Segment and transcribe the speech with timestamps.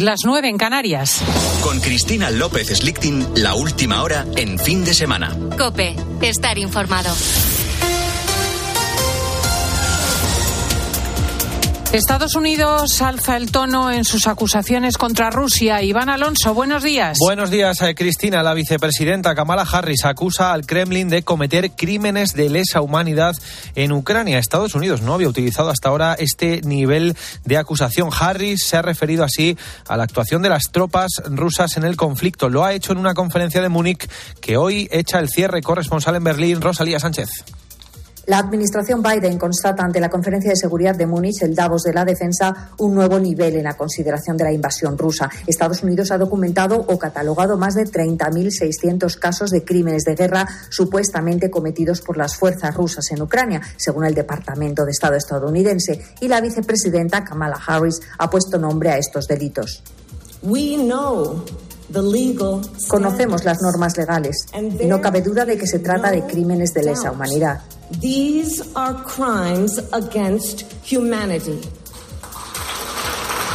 [0.00, 1.22] las 9 en Canarias.
[1.62, 5.36] Con Cristina López Slichting, la última hora en fin de semana.
[5.56, 7.10] Cope, estar informado.
[11.92, 15.82] Estados Unidos alza el tono en sus acusaciones contra Rusia.
[15.82, 17.18] Iván Alonso, buenos días.
[17.18, 18.44] Buenos días, eh, Cristina.
[18.44, 23.34] La vicepresidenta Kamala Harris acusa al Kremlin de cometer crímenes de lesa humanidad
[23.74, 24.38] en Ucrania.
[24.38, 28.10] Estados Unidos no había utilizado hasta ahora este nivel de acusación.
[28.16, 32.48] Harris se ha referido así a la actuación de las tropas rusas en el conflicto.
[32.48, 34.08] Lo ha hecho en una conferencia de Múnich
[34.40, 37.30] que hoy echa el cierre corresponsal en Berlín, Rosalía Sánchez.
[38.30, 42.04] La administración Biden constata ante la Conferencia de Seguridad de Múnich, el Davos de la
[42.04, 45.28] Defensa, un nuevo nivel en la consideración de la invasión rusa.
[45.48, 51.50] Estados Unidos ha documentado o catalogado más de 30.600 casos de crímenes de guerra supuestamente
[51.50, 56.40] cometidos por las fuerzas rusas en Ucrania, según el Departamento de Estado estadounidense, y la
[56.40, 59.82] vicepresidenta Kamala Harris ha puesto nombre a estos delitos.
[62.88, 66.84] Conocemos las normas legales y no cabe duda de que se trata de crímenes de
[66.84, 67.60] lesa humanidad.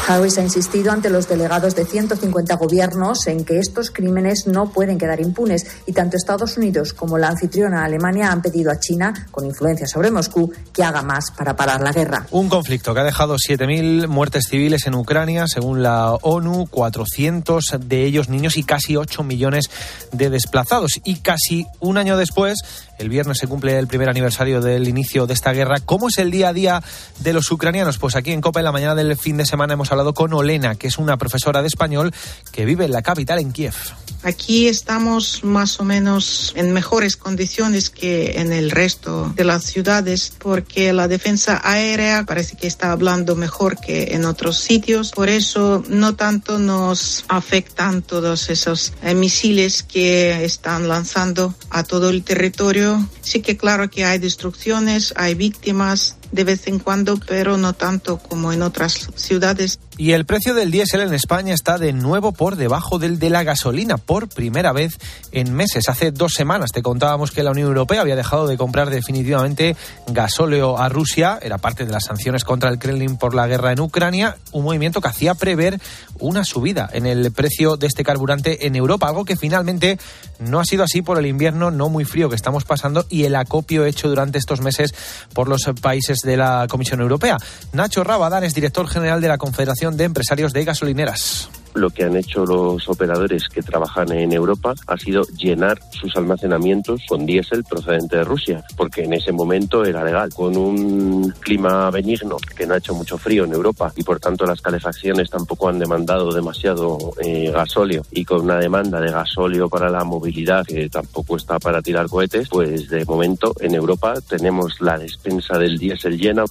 [0.07, 4.99] Harris ha insistido ante los delegados de 150 gobiernos en que estos crímenes no pueden
[4.99, 9.45] quedar impunes y tanto Estados Unidos como la anfitriona Alemania han pedido a China, con
[9.45, 12.27] influencia sobre Moscú, que haga más para parar la guerra.
[12.29, 18.05] Un conflicto que ha dejado 7.000 muertes civiles en Ucrania, según la ONU, 400 de
[18.05, 19.71] ellos niños y casi 8 millones
[20.11, 21.01] de desplazados.
[21.03, 22.59] Y casi un año después,
[22.97, 25.79] el viernes se cumple el primer aniversario del inicio de esta guerra.
[25.85, 26.83] ¿Cómo es el día a día
[27.19, 27.97] de los ucranianos?
[27.97, 30.75] Pues aquí en Copa, en la mañana del fin de semana, hemos hablado con Olena,
[30.75, 32.13] que es una profesora de español
[32.51, 33.75] que vive en la capital, en Kiev.
[34.23, 40.33] Aquí estamos más o menos en mejores condiciones que en el resto de las ciudades
[40.39, 45.11] porque la defensa aérea parece que está hablando mejor que en otros sitios.
[45.11, 52.09] Por eso no tanto nos afectan todos esos eh, misiles que están lanzando a todo
[52.09, 52.84] el territorio.
[53.21, 58.17] Sí que claro que hay destrucciones, hay víctimas, de vez en cuando, pero no tanto
[58.17, 59.79] como en otras ciudades.
[59.97, 63.43] Y el precio del diésel en España está de nuevo por debajo del de la
[63.43, 64.97] gasolina, por primera vez
[65.31, 65.87] en meses.
[65.87, 70.77] Hace dos semanas te contábamos que la Unión Europea había dejado de comprar definitivamente gasóleo
[70.77, 74.35] a Rusia, era parte de las sanciones contra el Kremlin por la guerra en Ucrania,
[74.51, 75.79] un movimiento que hacía prever
[76.19, 79.97] una subida en el precio de este carburante en Europa, algo que finalmente
[80.39, 83.35] no ha sido así por el invierno no muy frío que estamos pasando y el
[83.35, 84.93] acopio hecho durante estos meses
[85.33, 87.37] por los países de la Comisión Europea.
[87.73, 92.15] Nacho Rabadán es director general de la Confederación de Empresarios de Gasolineras lo que han
[92.15, 98.17] hecho los operadores que trabajan en Europa ha sido llenar sus almacenamientos con diésel procedente
[98.17, 100.33] de Rusia, porque en ese momento era legal.
[100.33, 104.45] Con un clima benigno, que no ha hecho mucho frío en Europa y por tanto
[104.45, 109.89] las calefacciones tampoco han demandado demasiado eh, gasóleo y con una demanda de gasóleo para
[109.89, 114.97] la movilidad que tampoco está para tirar cohetes, pues de momento en Europa tenemos la
[114.97, 116.45] despensa del diésel llena.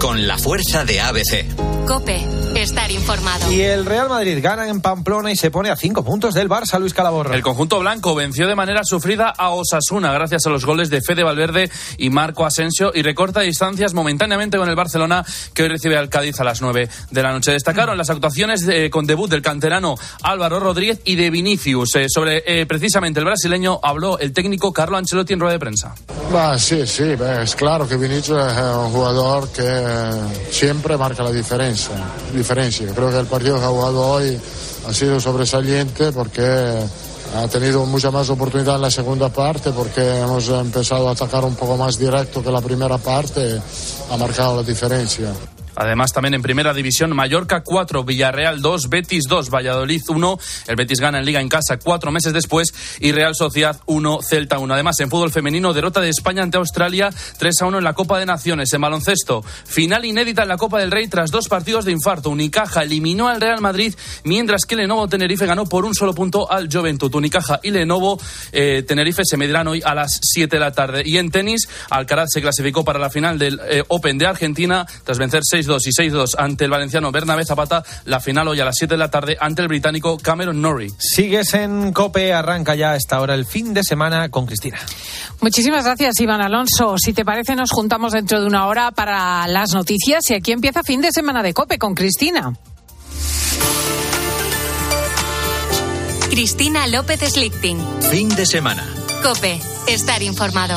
[0.00, 1.44] Con la fuerza de ABC.
[1.86, 2.22] Cope,
[2.54, 3.50] estar informado.
[3.50, 6.78] Y el Real Madrid gana en Pamplona y se pone a cinco puntos del Barça,
[6.78, 7.34] Luis Calaborra.
[7.34, 11.22] El conjunto blanco venció de manera sufrida a Osasuna gracias a los goles de Fede
[11.24, 15.24] Valverde y Marco Asensio y recorta distancias momentáneamente con el Barcelona
[15.54, 17.52] que hoy recibe al Cádiz a las nueve de la noche.
[17.52, 21.96] Destacaron las actuaciones con debut del canterano Álvaro Rodríguez y de Vinicius.
[21.96, 25.94] Eh, sobre eh, precisamente el brasileño habló el técnico Carlo Ancelotti en rueda de prensa.
[26.58, 29.57] sí, sí, es claro que Vinicius es un jugador que
[30.50, 31.94] siempre marca la diferencia.
[32.32, 32.92] diferencia.
[32.94, 34.38] Creo que el partido que ha jugado hoy
[34.86, 36.78] ha sido sobresaliente porque
[37.36, 41.54] ha tenido mucha más oportunidad en la segunda parte porque hemos empezado a atacar un
[41.54, 43.60] poco más directo que la primera parte,
[44.10, 45.32] ha marcado la diferencia.
[45.78, 50.38] Además, también en primera división, Mallorca 4, Villarreal 2, Betis 2, Valladolid 1.
[50.66, 54.58] El Betis gana en Liga en casa cuatro meses después y Real Sociedad 1, Celta
[54.58, 54.74] 1.
[54.74, 58.18] Además, en fútbol femenino, derrota de España ante Australia 3 a 1 en la Copa
[58.18, 58.72] de Naciones.
[58.72, 62.30] En baloncesto, final inédita en la Copa del Rey tras dos partidos de infarto.
[62.30, 66.68] Unicaja eliminó al Real Madrid, mientras que Lenovo Tenerife ganó por un solo punto al
[66.68, 67.14] Juventud.
[67.14, 68.20] Unicaja y Lenovo
[68.50, 71.02] eh, Tenerife se medirán hoy a las 7 de la tarde.
[71.04, 75.18] Y en tenis, Alcaraz se clasificó para la final del eh, Open de Argentina tras
[75.18, 77.84] vencer 6 6-2 y 6-2 ante el valenciano Bernabé Zapata.
[78.04, 80.90] La final hoy a las 7 de la tarde ante el británico Cameron Norrie.
[80.98, 84.78] Sigues en COPE, arranca ya esta hora el fin de semana con Cristina.
[85.40, 86.96] Muchísimas gracias, Iván Alonso.
[86.98, 90.82] Si te parece, nos juntamos dentro de una hora para las noticias y aquí empieza
[90.82, 92.54] fin de semana de COPE con Cristina.
[96.30, 97.78] Cristina López Slichting.
[98.10, 98.86] Fin de semana.
[99.22, 100.76] COPE, estar informado.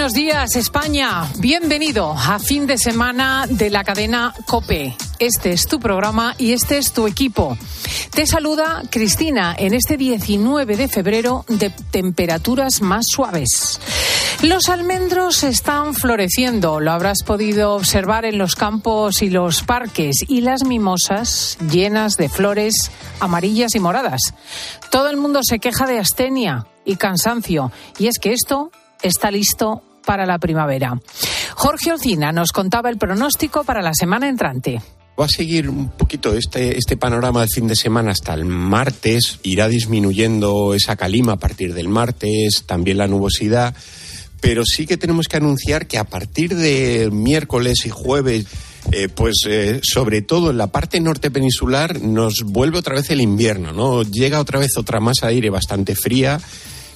[0.00, 1.30] Buenos días, España.
[1.40, 4.96] Bienvenido a fin de semana de la cadena Cope.
[5.18, 7.58] Este es tu programa y este es tu equipo.
[8.10, 13.78] Te saluda Cristina en este 19 de febrero de temperaturas más suaves.
[14.40, 20.40] Los almendros están floreciendo, lo habrás podido observar en los campos y los parques, y
[20.40, 24.32] las mimosas llenas de flores amarillas y moradas.
[24.90, 28.70] Todo el mundo se queja de astenia y cansancio, y es que esto
[29.02, 31.00] está listo para la primavera.
[31.54, 34.80] Jorge Olcina nos contaba el pronóstico para la semana entrante.
[35.20, 39.38] Va a seguir un poquito este, este panorama del fin de semana hasta el martes.
[39.42, 43.74] Irá disminuyendo esa calima a partir del martes, también la nubosidad.
[44.40, 48.46] Pero sí que tenemos que anunciar que a partir de miércoles y jueves
[48.92, 53.20] eh, pues eh, sobre todo en la parte norte peninsular nos vuelve otra vez el
[53.20, 54.02] invierno, ¿no?
[54.02, 56.40] Llega otra vez otra masa de aire bastante fría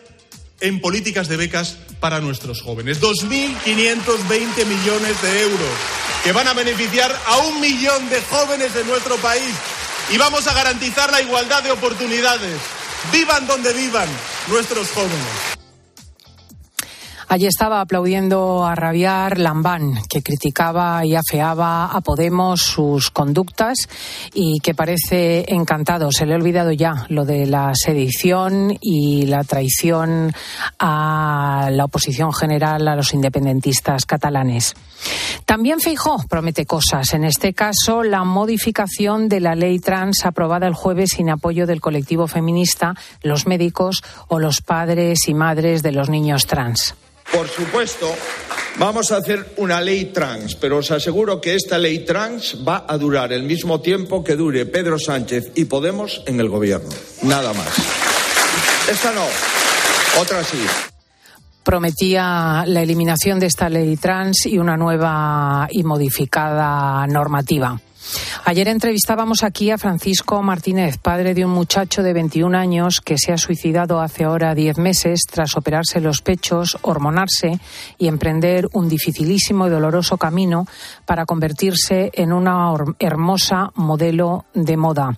[0.60, 3.00] en políticas de becas para nuestros jóvenes.
[3.00, 5.68] 2.520 millones de euros
[6.24, 9.54] que van a beneficiar a un millón de jóvenes de nuestro país
[10.10, 12.60] y vamos a garantizar la igualdad de oportunidades.
[13.12, 14.08] Vivan donde vivan
[14.48, 15.55] nuestros jóvenes.
[17.28, 23.76] Allí estaba aplaudiendo a rabiar Lambán, que criticaba y afeaba a Podemos sus conductas
[24.32, 26.12] y que parece encantado.
[26.12, 30.32] Se le ha olvidado ya lo de la sedición y la traición
[30.78, 34.76] a la oposición general, a los independentistas catalanes.
[35.44, 40.74] También Feijó promete cosas, en este caso la modificación de la ley trans aprobada el
[40.74, 46.08] jueves sin apoyo del colectivo feminista, los médicos o los padres y madres de los
[46.08, 46.94] niños trans.
[47.32, 48.14] Por supuesto,
[48.78, 52.96] vamos a hacer una ley trans, pero os aseguro que esta ley trans va a
[52.96, 56.90] durar el mismo tiempo que dure Pedro Sánchez y Podemos en el gobierno.
[57.22, 57.68] Nada más.
[58.88, 59.26] Esta no,
[60.20, 60.58] otra sí
[61.66, 67.80] prometía la eliminación de esta ley trans y una nueva y modificada normativa.
[68.44, 73.32] Ayer entrevistábamos aquí a Francisco Martínez, padre de un muchacho de 21 años que se
[73.32, 77.58] ha suicidado hace ahora 10 meses tras operarse los pechos, hormonarse
[77.98, 80.66] y emprender un dificilísimo y doloroso camino
[81.04, 85.16] para convertirse en una hermosa modelo de moda.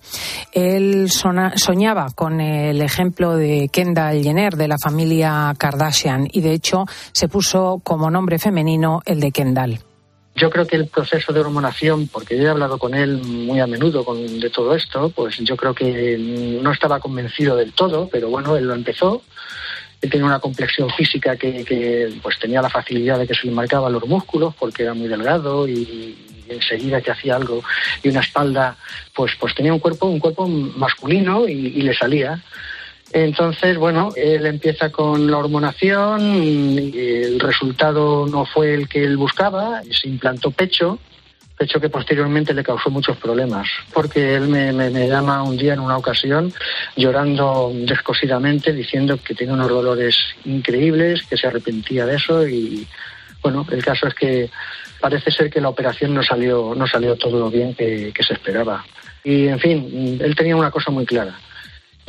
[0.51, 6.85] Él soñaba con el ejemplo de Kendall Jenner de la familia Kardashian y de hecho
[7.11, 9.88] se puso como nombre femenino el de Kendall.
[10.35, 13.67] Yo creo que el proceso de hormonación, porque yo he hablado con él muy a
[13.67, 16.17] menudo con, de todo esto, pues yo creo que
[16.61, 19.21] no estaba convencido del todo, pero bueno, él lo empezó.
[20.01, 23.91] Él tenía una complexión física que, pues tenía la facilidad de que se le marcaban
[23.91, 26.17] los músculos porque era muy delgado y,
[26.47, 27.61] enseguida que hacía algo
[28.01, 28.75] y una espalda,
[29.13, 32.41] pues, pues tenía un cuerpo, un cuerpo masculino y le salía.
[33.11, 39.81] Entonces, bueno, él empieza con la hormonación, el resultado no fue el que él buscaba,
[39.89, 40.99] se implantó pecho,
[41.57, 45.97] pecho que posteriormente le causó muchos problemas, porque él me, llama un día en una
[45.97, 46.53] ocasión
[46.95, 52.87] llorando descosidamente, diciendo que tiene unos dolores increíbles, que se arrepentía de eso y,
[53.41, 54.51] bueno, el caso es que
[55.01, 58.85] parece ser que la operación no salió, no salió todo lo bien que se esperaba.
[59.23, 61.35] Y, en fin, él tenía una cosa muy clara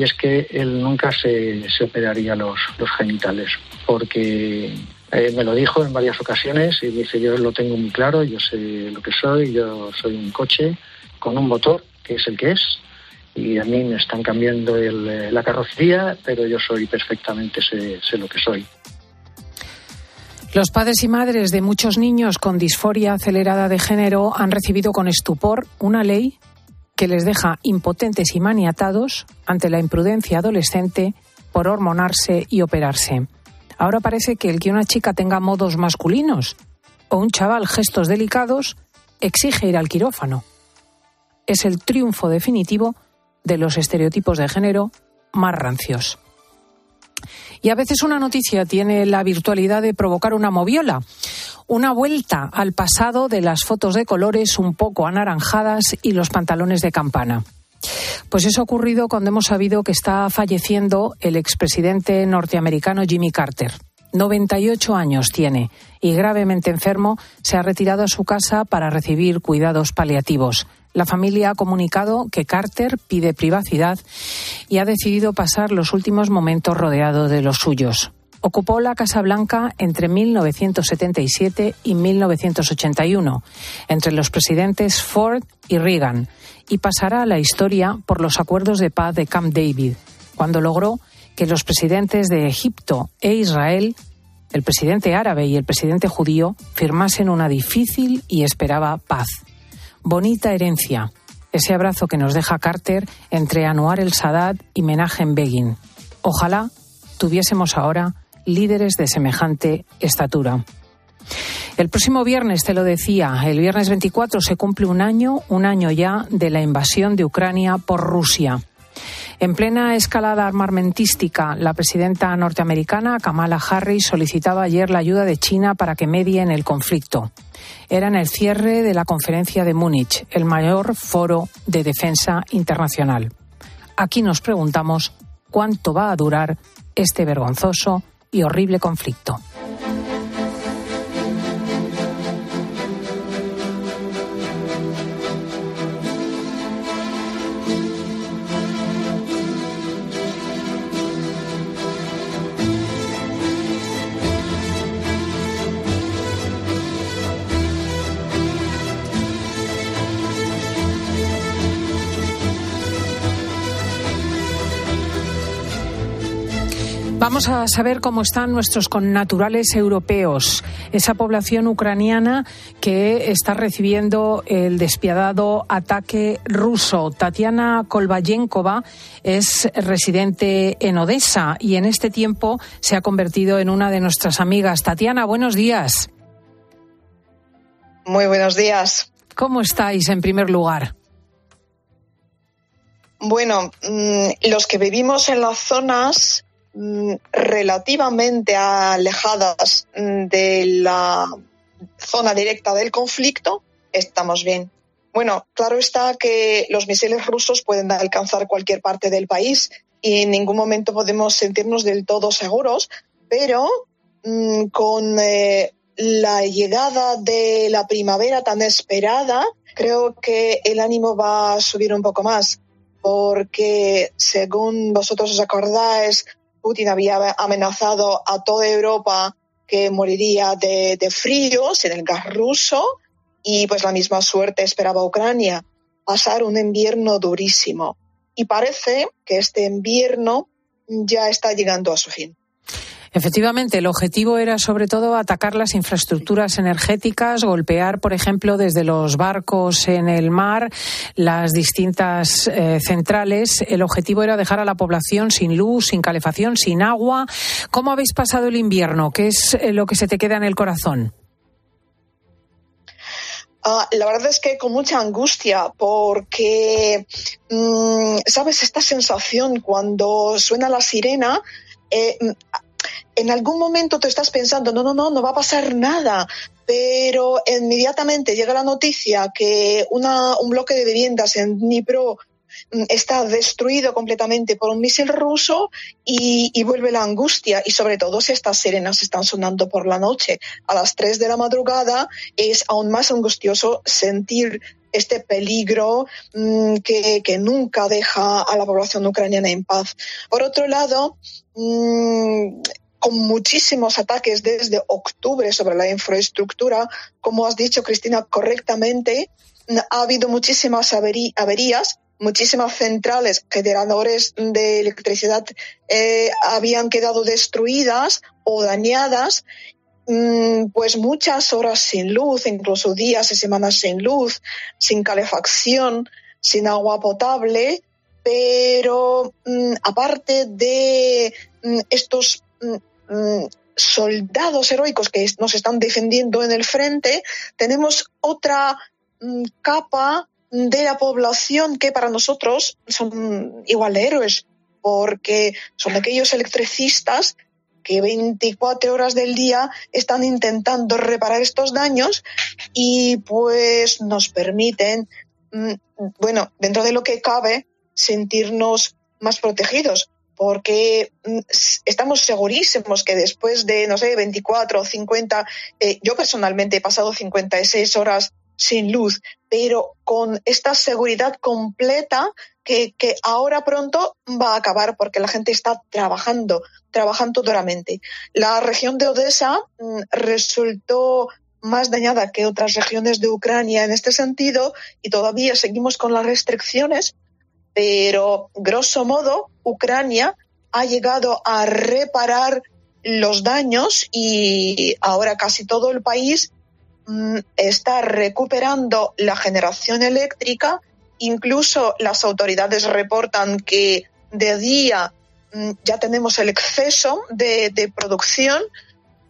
[0.00, 2.59] y es que él nunca se, operaría los,
[2.97, 3.50] genitales,
[3.85, 4.73] porque
[5.12, 8.40] eh, me lo dijo en varias ocasiones y dice, yo lo tengo muy claro, yo
[8.40, 10.75] sé lo que soy, yo soy un coche
[11.19, 12.62] con un motor, que es el que es,
[13.35, 18.16] y a mí me están cambiando eh, la carrocería, pero yo soy perfectamente, sé, sé
[18.16, 18.64] lo que soy.
[20.54, 25.09] Los padres y madres de muchos niños con disforia acelerada de género han recibido con
[25.09, 26.38] estupor una ley
[27.00, 31.14] que les deja impotentes y maniatados ante la imprudencia adolescente
[31.50, 33.26] por hormonarse y operarse.
[33.78, 36.59] Ahora parece que el que una chica tenga modos masculinos
[37.09, 38.76] o un chaval gestos delicados
[39.23, 40.45] exige ir al quirófano.
[41.47, 42.95] Es el triunfo definitivo
[43.45, 44.90] de los estereotipos de género
[45.33, 46.19] más rancios.
[47.62, 51.00] Y a veces una noticia tiene la virtualidad de provocar una moviola,
[51.70, 56.80] una vuelta al pasado de las fotos de colores un poco anaranjadas y los pantalones
[56.80, 57.44] de campana.
[58.28, 63.72] Pues eso ha ocurrido cuando hemos sabido que está falleciendo el expresidente norteamericano Jimmy Carter.
[64.12, 69.92] 98 años tiene y gravemente enfermo se ha retirado a su casa para recibir cuidados
[69.92, 70.66] paliativos.
[70.92, 73.96] La familia ha comunicado que Carter pide privacidad
[74.68, 78.10] y ha decidido pasar los últimos momentos rodeado de los suyos.
[78.42, 83.42] Ocupó la Casa Blanca entre 1977 y 1981,
[83.88, 86.26] entre los presidentes Ford y Reagan,
[86.68, 89.94] y pasará a la historia por los acuerdos de paz de Camp David,
[90.37, 91.00] cuando logró
[91.37, 93.94] que los presidentes de Egipto e Israel,
[94.52, 99.28] el presidente árabe y el presidente judío, firmasen una difícil y esperaba paz.
[100.02, 101.12] Bonita herencia,
[101.52, 105.76] ese abrazo que nos deja Carter entre Anwar el Sadat y Menachem Begin.
[106.23, 106.70] Ojalá
[107.18, 110.64] tuviésemos ahora líderes de semejante estatura.
[111.76, 115.90] El próximo viernes, te lo decía, el viernes 24 se cumple un año, un año
[115.90, 118.61] ya, de la invasión de Ucrania por Rusia.
[119.38, 125.75] En plena escalada armamentística, la presidenta norteamericana Kamala Harris solicitaba ayer la ayuda de China
[125.75, 127.30] para que medie en el conflicto.
[127.88, 133.32] Era en el cierre de la conferencia de Múnich, el mayor foro de defensa internacional.
[133.97, 135.14] Aquí nos preguntamos
[135.50, 136.59] cuánto va a durar
[136.94, 139.38] este vergonzoso y horrible conflicto.
[167.31, 172.45] Vamos a saber cómo están nuestros connaturales europeos, esa población ucraniana
[172.81, 177.12] que está recibiendo el despiadado ataque ruso.
[177.12, 178.83] Tatiana Kolbayenkova
[179.23, 184.40] es residente en Odessa y en este tiempo se ha convertido en una de nuestras
[184.40, 184.83] amigas.
[184.83, 186.11] Tatiana, buenos días.
[188.07, 189.12] Muy buenos días.
[189.37, 190.97] ¿Cómo estáis en primer lugar?
[193.21, 196.45] Bueno, mm, los que vivimos en las zonas
[197.33, 201.26] relativamente alejadas mm, de la
[201.98, 204.70] zona directa del conflicto, estamos bien.
[205.12, 210.30] Bueno, claro está que los misiles rusos pueden alcanzar cualquier parte del país y en
[210.30, 212.88] ningún momento podemos sentirnos del todo seguros,
[213.28, 213.68] pero
[214.24, 221.54] mm, con eh, la llegada de la primavera tan esperada, creo que el ánimo va
[221.54, 222.61] a subir un poco más,
[223.02, 226.24] porque según vosotros os acordáis,
[226.61, 232.85] Putin había amenazado a toda Europa que moriría de, fríos en el gas ruso
[233.42, 235.64] y pues la misma suerte esperaba Ucrania,
[236.05, 237.96] pasar un invierno durísimo.
[238.35, 240.49] Y parece que este invierno
[240.88, 242.37] ya está llegando a su fin.
[243.12, 249.16] Efectivamente, el objetivo era sobre todo atacar las infraestructuras energéticas, golpear, por ejemplo, desde los
[249.16, 250.70] barcos en el mar,
[251.16, 253.64] las distintas eh, centrales.
[253.66, 257.27] El objetivo era dejar a la población sin luz, sin calefacción, sin agua.
[257.73, 259.11] ¿Cómo habéis pasado el invierno?
[259.11, 261.12] ¿Qué es eh, lo que se te queda en el corazón?
[263.62, 267.07] Ah, la verdad es que con mucha angustia porque,
[267.51, 268.62] mm, ¿sabes?
[268.62, 271.42] Esta sensación cuando suena la sirena,
[271.90, 272.16] eh,
[273.20, 276.26] en algún momento te estás pensando, no, no, no, no va a pasar nada,
[276.66, 282.18] pero inmediatamente llega la noticia que un bloque de viviendas en Dnipro
[282.72, 285.70] mm, está destruido completamente por un misil ruso
[286.04, 290.38] y, vuelve la angustia y sobre todo si estas sirenas están sonando por la noche
[290.66, 294.61] a las 3 de la madrugada es aún más angustioso sentir
[294.92, 299.96] este peligro mmm, que, nunca deja a la población ucraniana en paz.
[300.28, 301.16] Por otro lado,
[301.54, 302.61] mmm,
[303.00, 306.88] con muchísimos ataques desde octubre sobre la infraestructura.
[307.20, 309.30] Como has dicho, Cristina, correctamente,
[309.90, 315.44] ha habido muchísimas averías, muchísimas centrales, generadores de electricidad
[315.88, 319.44] eh, habían quedado destruidas o dañadas,
[320.06, 324.42] mm, pues muchas horas sin luz, incluso días y semanas sin luz,
[324.78, 326.08] sin calefacción,
[326.40, 327.82] sin agua potable,
[328.22, 331.32] pero mm, aparte de
[331.62, 332.42] mm, estos
[333.11, 337.23] Mm, soldados heroicos que nos están defendiendo en el frente,
[337.57, 338.79] tenemos otra
[339.20, 344.46] mm, capa de la población que para nosotros son igual de héroes,
[344.81, 347.37] porque son aquellos electricistas
[347.83, 352.23] que 24 horas del día están intentando reparar estos daños
[352.73, 355.09] y pues nos permiten,
[355.51, 355.73] mm,
[356.20, 360.10] bueno, dentro de lo que cabe, sentirnos más protegidos
[360.40, 361.40] porque mm,
[361.85, 365.46] estamos segurísimos que después de, no sé, 24 o 50,
[365.79, 372.33] eh, yo personalmente he pasado 56 horas sin luz, pero con esta seguridad completa
[372.64, 378.00] que, que, ahora pronto va a acabar porque la gente está trabajando, trabajando duramente.
[378.33, 381.29] La región de Odessa mm, resultó
[381.61, 384.72] más dañada que otras regiones de Ucrania en este sentido
[385.03, 387.14] y todavía seguimos con las restricciones,
[387.74, 390.37] pero grosso modo Ucrania
[390.72, 392.62] ha llegado a reparar
[393.02, 396.52] los daños y ahora casi todo el país
[397.06, 400.80] mm, está recuperando la generación eléctrica.
[401.18, 405.12] Incluso las autoridades reportan que de día
[405.52, 408.62] mm, ya tenemos el exceso de, de producción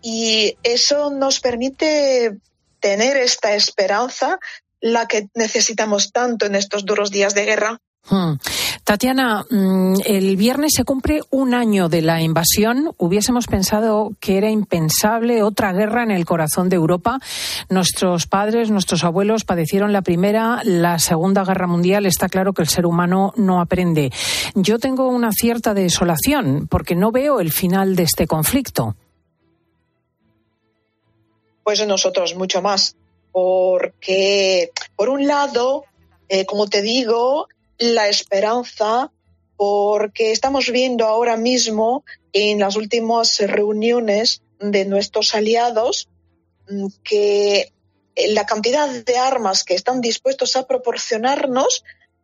[0.02, 2.38] y eso nos permite
[2.80, 4.38] tener esta esperanza,
[4.80, 7.80] la que necesitamos tanto en estos duros días de guerra.
[8.08, 8.34] Hmm.
[8.82, 12.92] Tatiana, mm, el viernes se cumple un año de la invasión.
[12.96, 17.20] Hubiésemos pensado que era impensable otra guerra en el corazón de Europa.
[17.68, 22.06] Nuestros padres, nuestros abuelos padecieron la primera, la segunda guerra mundial.
[22.06, 24.10] Está claro que el ser humano no aprende.
[24.54, 28.96] Yo tengo una cierta desolación porque no veo el final de este conflicto
[31.70, 32.96] pues nosotros mucho más.
[33.30, 35.84] Porque, por un lado,
[36.28, 37.46] eh, como te digo,
[37.80, 39.10] la esperanza,
[39.56, 46.08] porque estamos viendo ahora mismo en las últimas reuniones de nuestros aliados
[46.68, 47.72] mm, que
[48.28, 51.82] la cantidad de armas que están dispuestos a proporcionarnos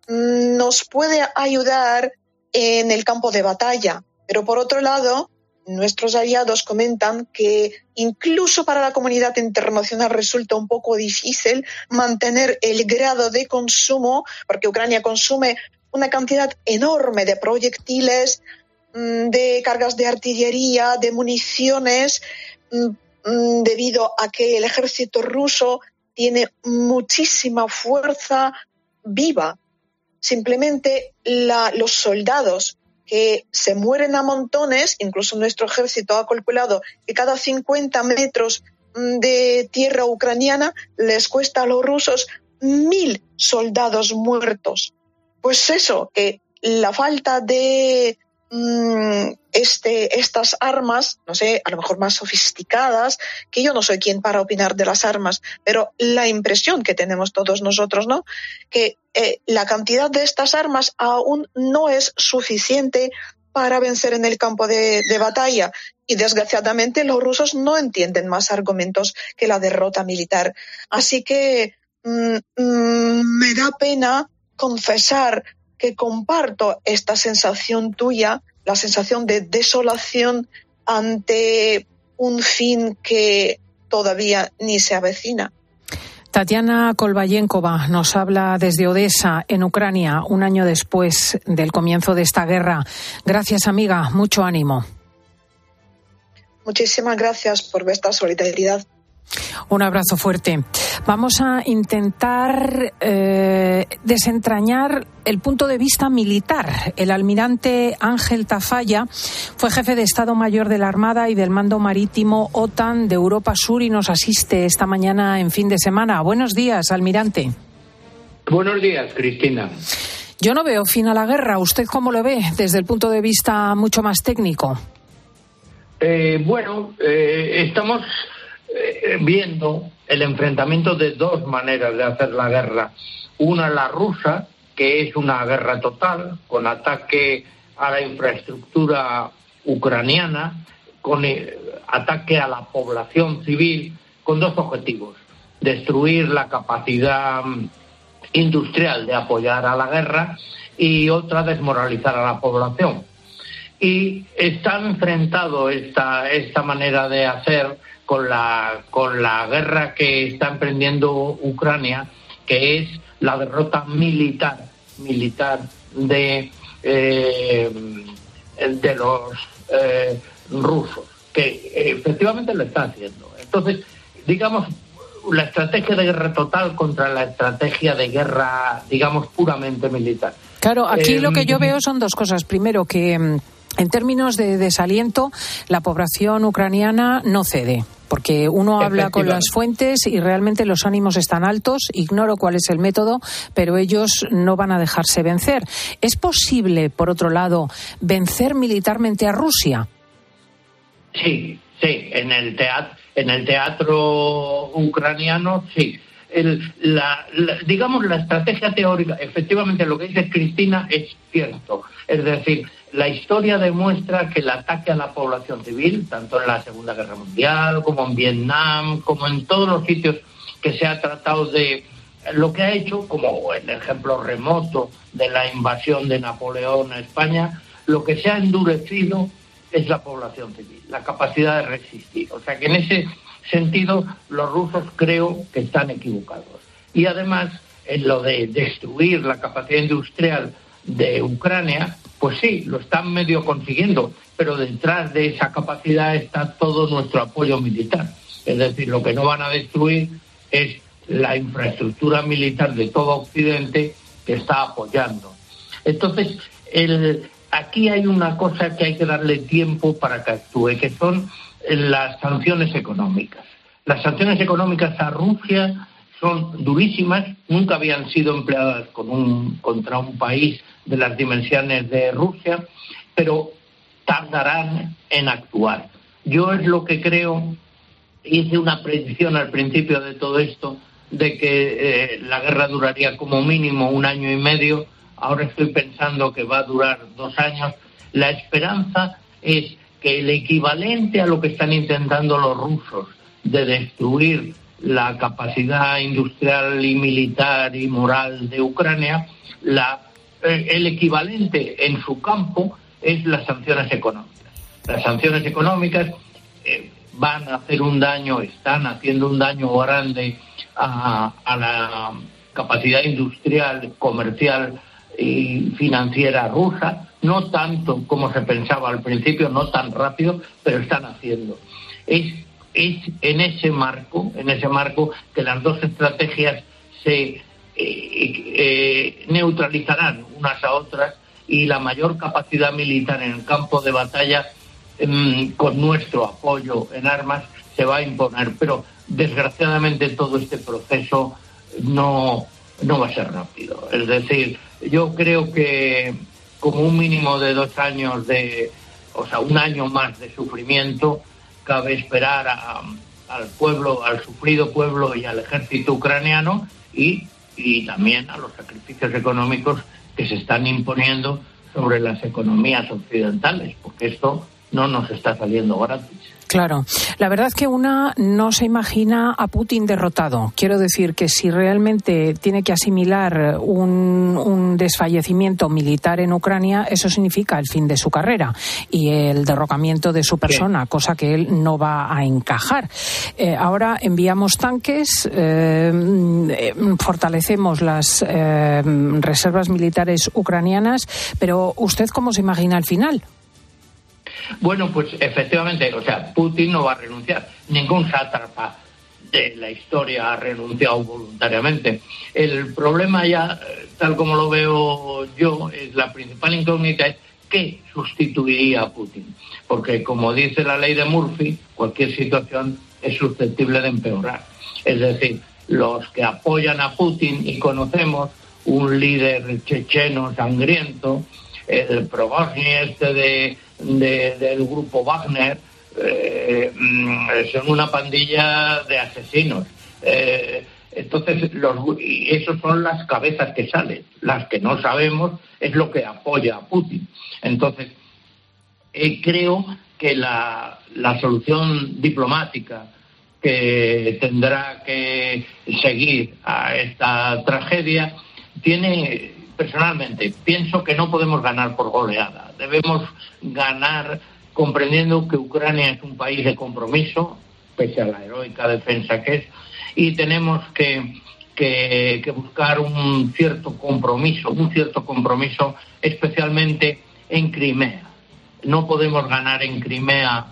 [0.09, 2.13] mm, nos puede ayudar
[2.53, 4.05] en el campo de batalla.
[4.29, 5.31] Pero por otro lado,
[5.67, 12.85] nuestros aliados comentan que incluso para la comunidad internacional resulta un poco difícil mantener el
[12.85, 15.57] grado de consumo, porque Ucrania consume
[15.91, 18.43] una cantidad enorme de proyectiles,
[18.95, 22.23] mm, de cargas de artillería, de municiones,
[22.71, 22.87] mm,
[23.25, 25.81] mm, debido a que el ejército ruso
[26.15, 28.53] tiene muchísima fuerza
[29.05, 29.59] viva.
[30.21, 37.37] Simplemente los soldados que se mueren a montones, incluso nuestro ejército ha calculado que cada
[37.37, 38.65] 50 metros
[38.95, 42.27] mm, de tierra ucraniana les cuesta a los rusos
[42.61, 44.93] mil soldados muertos.
[45.41, 48.19] Pues eso, que la falta de
[49.53, 53.19] este, estas armas, no sé, a lo mejor más sofisticadas,
[53.51, 57.33] que yo no soy quien para opinar de las armas, pero la impresión que tenemos
[57.33, 58.25] todos nosotros, ¿no?
[58.71, 63.11] Que eh, la cantidad de estas armas aún no es suficiente
[63.57, 65.73] para vencer en el campo de, batalla.
[66.07, 70.55] Y desgraciadamente los rusos no entienden más argumentos que la derrota militar.
[70.91, 75.43] Así que mm, mm, me da pena confesar
[75.79, 80.49] que comparto esta sensación tuya, la sensación de desolación
[80.85, 81.87] ante
[82.17, 85.53] un fin que todavía ni se avecina.
[86.31, 92.45] Tatiana Kolbayenkova nos habla desde Odessa, en Ucrania, un año después del comienzo de esta
[92.45, 92.85] guerra.
[93.25, 94.11] Gracias, amiga.
[94.11, 94.85] Mucho ánimo.
[96.67, 98.85] Muchísimas gracias por vuestra solidaridad.
[99.69, 100.63] Un abrazo fuerte.
[101.07, 106.95] Vamos a intentar eh, desentrañar el punto de vista militar.
[106.97, 111.79] El almirante Ángel Tafalla fue jefe de Estado Mayor de la Armada y del Mando
[111.79, 116.21] Marítimo OTAN de Europa Sur y nos asiste esta mañana en fin de semana.
[116.23, 117.51] Buenos días, almirante.
[118.49, 119.71] Buenos días, Cristina.
[120.41, 121.59] Yo no veo fin a la guerra.
[121.59, 124.79] ¿Usted cómo lo ve desde el punto de vista mucho más técnico?
[125.99, 128.03] Eh, bueno, eh, estamos
[128.69, 132.93] eh, viendo el enfrentamiento de dos maneras de hacer la guerra.
[133.39, 137.45] Una la rusa, que es una guerra total, con ataque
[137.77, 139.31] a la infraestructura
[139.65, 140.65] ucraniana,
[141.01, 145.17] con eh, ataque a la población civil, con dos objetivos.
[145.61, 147.69] Destruir la capacidad mm,
[148.33, 150.39] industrial de apoyar a la guerra
[150.77, 153.05] y otra desmoralizar a la población.
[153.79, 160.49] Y está enfrentado esta, esta manera de hacer con la, con la guerra que está
[160.49, 162.09] emprendiendo Ucrania,
[162.47, 162.89] que es
[163.21, 164.65] la derrota militar,
[164.99, 165.61] militar
[165.95, 166.51] de,
[166.83, 167.71] eh,
[168.57, 169.33] de los
[169.69, 170.19] eh,
[170.51, 173.33] rusos, que efectivamente lo está haciendo.
[173.39, 173.85] Entonces,
[174.27, 174.69] digamos,
[175.33, 180.35] la estrategia de guerra total contra la estrategia de guerra, digamos, puramente militar.
[180.61, 182.45] Claro, aquí lo que yo eh, veo son dos cosas.
[182.45, 183.39] Primero, que mm,
[183.77, 185.31] en términos de desaliento,
[185.69, 187.85] la población ucraniana no cede.
[188.09, 192.71] porque uno habla con las fuentes y realmente los ánimos están altos, ignoro cuál es
[192.71, 193.19] el método,
[193.53, 195.65] pero ellos no van a dejarse vencer.
[196.01, 197.69] ¿Es posible, por otro lado,
[198.01, 199.89] vencer militarmente a Rusia?
[201.15, 205.99] Sí, sí, en el teatro, en el teatro ucraniano sí.
[206.83, 207.27] la,
[207.67, 211.83] digamos la estrategia teórica, efectivamente lo que dice Cristina es cierto.
[212.07, 216.63] Es decir, la historia demuestra que el ataque a la población civil, tanto en la
[216.63, 220.17] Segunda Guerra Mundial como en Vietnam, como en todos los sitios
[220.63, 221.85] que se ha tratado de
[222.33, 227.63] lo que ha hecho, como el ejemplo remoto de la invasión de Napoleón a España,
[227.85, 229.29] lo que se ha endurecido
[229.73, 232.33] es la población civil, la capacidad de resistir.
[232.33, 233.07] O sea que en ese
[233.51, 236.47] sentido los rusos creo que están equivocados.
[236.95, 237.53] Y además,
[237.85, 240.55] en lo de destruir la capacidad industrial
[240.85, 246.89] de Ucrania, pues sí, lo están medio consiguiendo, pero detrás de esa capacidad está todo
[246.89, 248.15] nuestro apoyo militar.
[248.45, 250.09] Es decir, lo que no van a destruir
[250.51, 255.33] es la infraestructura militar de todo Occidente que está apoyando.
[255.85, 256.39] Entonces,
[257.51, 261.31] aquí hay una cosa que hay que darle tiempo para que actúe, que son
[261.69, 263.45] las sanciones económicas.
[263.85, 265.87] Las sanciones económicas a Rusia
[266.19, 272.65] son durísimas, nunca habían sido empleadas contra un país de las dimensiones de Rusia,
[273.15, 273.51] pero
[274.05, 275.89] tardarán en actuar.
[276.25, 277.57] Yo es lo que creo,
[278.25, 280.79] hice una predicción al principio de todo esto,
[281.11, 286.33] de que eh, la guerra duraría como mínimo un año y medio, ahora estoy pensando
[286.33, 287.75] que va a durar dos años.
[288.13, 293.09] La esperanza es que el equivalente a lo que están intentando los rusos
[293.45, 299.27] de destruir la capacidad industrial y militar y moral de Ucrania,
[299.63, 300.01] la,
[300.43, 304.37] eh, el equivalente en su campo es las sanciones económicas.
[304.87, 306.11] Las sanciones económicas
[306.65, 310.39] eh, van a hacer un daño, están haciendo un daño grande
[310.77, 312.13] a, la
[312.53, 314.81] capacidad industrial, comercial
[315.19, 321.05] y financiera rusa, no tanto como se pensaba al principio, no tan rápido, pero están
[321.05, 321.59] haciendo.
[322.07, 322.35] Es,
[322.75, 326.63] es en ese marco, en ese marco que las dos estrategias
[327.03, 327.43] se
[327.77, 331.15] eh, eh, neutralizarán unas a otras
[331.47, 334.47] y la mayor capacidad militar en el campo de batalla
[334.99, 337.45] em, con nuestro apoyo en armas
[337.77, 338.53] se va a imponer.
[338.59, 341.37] Pero desgraciadamente todo este proceso
[341.83, 342.47] no,
[342.83, 343.89] no va a ser rápido.
[343.93, 344.59] Es decir,
[344.91, 346.15] yo creo que
[346.61, 348.73] como un mínimo de dos años de,
[349.13, 351.23] o sea, un año más de sufrimiento,
[351.65, 352.49] cabe esperar
[353.29, 359.15] al pueblo, al sufrido pueblo y al ejército ucraniano y, y también a los sacrificios
[359.15, 359.81] económicos
[360.17, 361.41] que se están imponiendo
[361.75, 366.37] sobre las economías occidentales, porque esto no nos está saliendo gratis.
[366.47, 366.85] Claro,
[367.19, 370.53] la verdad es que una no se imagina a Putin derrotado.
[370.55, 377.59] Quiero decir que si realmente tiene que asimilar un, desfallecimiento militar en Ucrania, eso significa
[377.59, 378.55] el fin de su carrera
[378.91, 382.89] y el derrocamiento de su persona, cosa que él no va a encajar.
[383.37, 388.83] Eh, ahora enviamos tanques, eh, fortalecemos las eh,
[389.21, 393.23] reservas militares ucranianas, pero ¿usted cómo se imagina el final?
[394.61, 397.49] Bueno, pues efectivamente, o sea, Putin no va a renunciar.
[397.69, 398.77] Ningún sátrapa
[399.31, 402.01] de la historia ha renunciado voluntariamente.
[402.33, 403.59] El problema ya,
[403.99, 407.17] tal como lo veo yo, es la principal incógnita es
[407.49, 409.35] qué sustituiría a Putin.
[409.67, 414.45] Porque como dice la ley de Murphy, cualquier situación es susceptible de empeorar.
[414.85, 418.31] Es decir, los que apoyan a Putin y conocemos
[418.65, 421.23] un líder checheno sangriento,
[421.67, 425.59] el Progozhin este de del grupo Wagner
[425.99, 429.67] eh, mm, son una pandilla de asesinos.
[430.03, 434.05] Eh, entonces, los, esos son las cabezas que salen.
[434.21, 437.07] Las que no sabemos es lo que apoya a Putin.
[437.43, 437.89] Entonces,
[438.93, 439.65] eh, creo
[439.99, 442.87] que la, la solución diplomática
[443.43, 445.47] que tendrá que
[445.83, 448.15] seguir a esta tragedia
[448.63, 452.53] tiene personalmente pienso que no podemos ganar por goleada.
[452.59, 453.03] Debemos
[453.43, 454.21] ganar
[454.53, 457.39] comprendiendo que Ucrania es un país de compromiso,
[457.77, 459.45] pese a la heroica defensa que es,
[459.95, 461.21] y tenemos que,
[461.55, 468.03] que, buscar un cierto compromiso, un cierto compromiso especialmente en Crimea.
[468.63, 470.47] No podemos ganar en Crimea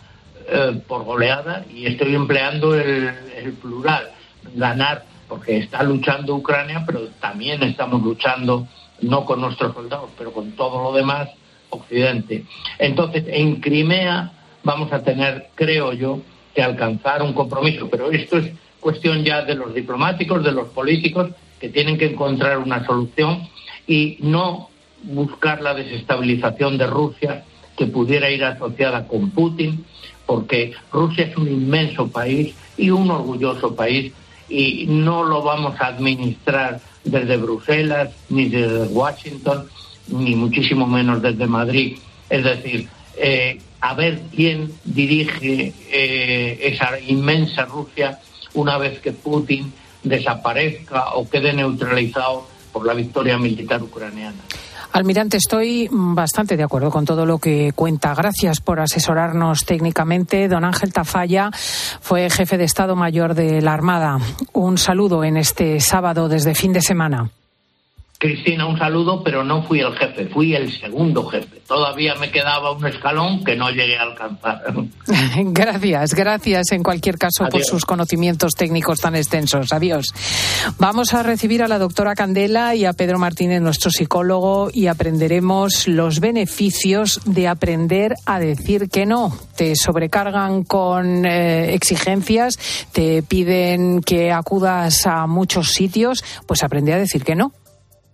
[0.49, 4.11] eh, por goleada, y estoy empleando el, el plural,
[4.55, 8.69] ganar porque está luchando Ucrania, pero también estamos luchando
[9.01, 11.29] no con nuestros soldados, pero con todo lo demás,
[11.71, 12.45] Occidente.
[12.79, 16.21] Entonces, en Crimea vamos a tener, creo yo,
[16.55, 17.89] se alcanzara un compromiso.
[17.91, 22.59] Pero esto es cuestión ya de los diplomáticos, de los políticos, que tienen que encontrar
[22.59, 23.49] una solución
[23.87, 24.71] y no
[25.03, 27.45] buscar la desestabilización de Rusia
[27.77, 29.85] que pudiera ir asociada con Putin,
[30.27, 34.13] porque Rusia es un inmenso país y un orgulloso país
[34.49, 39.67] y no lo vamos a administrar desde Bruselas, ni desde Washington,
[40.09, 41.99] ni muchísimo menos desde Madrid.
[42.29, 48.19] Es decir, eh, a ver quién dirige eh, esa inmensa Rusia
[48.55, 54.43] una vez que Putin desaparezca o quede neutralizado por la victoria militar ucraniana.
[54.95, 58.15] Almirante, estoy bastante de acuerdo con todo lo que cuenta.
[58.15, 60.47] Gracias por asesorarnos técnicamente.
[60.47, 64.19] Don Ángel Tafalla fue jefe de Estado Mayor de la Armada.
[64.53, 67.29] Un saludo en este sábado desde fin de semana.
[68.19, 71.61] Cristina, un saludo, pero no fui el jefe, fui el segundo jefe.
[71.67, 74.63] Todavía me quedaba un escalón que no llegué a alcanzar.
[75.37, 79.73] gracias, gracias en cualquier caso por sus conocimientos técnicos tan extensos.
[79.73, 80.07] Adiós.
[80.79, 85.87] Vamos a recibir a la doctora Candela y a Pedro Martínez, nuestro psicólogo, y aprenderemos
[85.89, 89.37] los beneficios de aprender a decir que no.
[89.57, 92.59] Te sobrecargan con eh, exigencias,
[92.93, 97.53] te piden que acudas a muchos sitios, pues aprende a decir que no.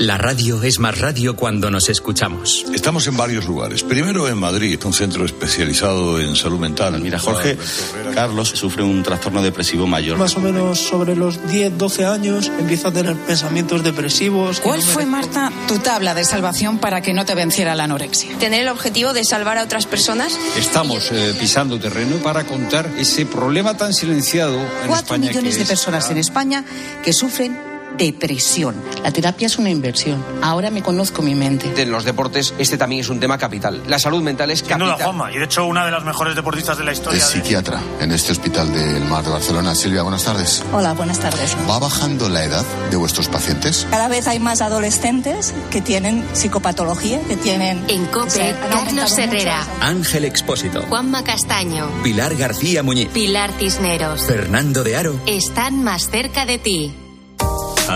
[0.00, 2.64] La radio es más radio cuando nos escuchamos.
[2.72, 3.82] Estamos en varios lugares.
[3.82, 6.98] Primero en Madrid, un centro especializado en salud mental.
[7.02, 7.58] Mira, Jorge,
[8.14, 10.16] Carlos sufre un trastorno depresivo mayor.
[10.16, 14.60] Más o menos sobre los 10, 12 años empieza a tener pensamientos depresivos.
[14.60, 18.38] ¿Cuál fue, Marta, tu tabla de salvación para que no te venciera la anorexia?
[18.38, 20.32] Tener el objetivo de salvar a otras personas.
[20.56, 25.28] Estamos eh, pisando terreno para contar ese problema tan silenciado en Cuatro España.
[25.28, 26.64] millones que de personas en España
[27.04, 27.69] que sufren
[28.00, 28.74] depresión.
[29.04, 30.24] La terapia es una inversión.
[30.42, 31.70] Ahora me conozco mi mente.
[31.74, 33.82] De los deportes, este también es un tema capital.
[33.86, 34.94] La salud mental es capital.
[34.94, 35.30] Juanma.
[35.30, 37.18] Y de hecho, una de las mejores deportistas de la historia.
[37.18, 39.74] Es psiquiatra en este hospital del Mar de Barcelona.
[39.74, 40.64] Silvia, buenas tardes.
[40.72, 41.54] Hola, buenas tardes.
[41.68, 43.86] ¿Va bajando la edad de vuestros pacientes?
[43.90, 47.84] Cada vez hay más adolescentes que tienen psicopatología, que tienen...
[47.88, 50.82] En COPE, Carlos Herrera, Ángel Expósito.
[50.88, 53.08] Juanma Castaño, Pilar García Muñiz.
[53.08, 54.26] Pilar Cisneros.
[54.26, 55.20] Fernando de Aro.
[55.26, 56.94] Están más cerca de ti.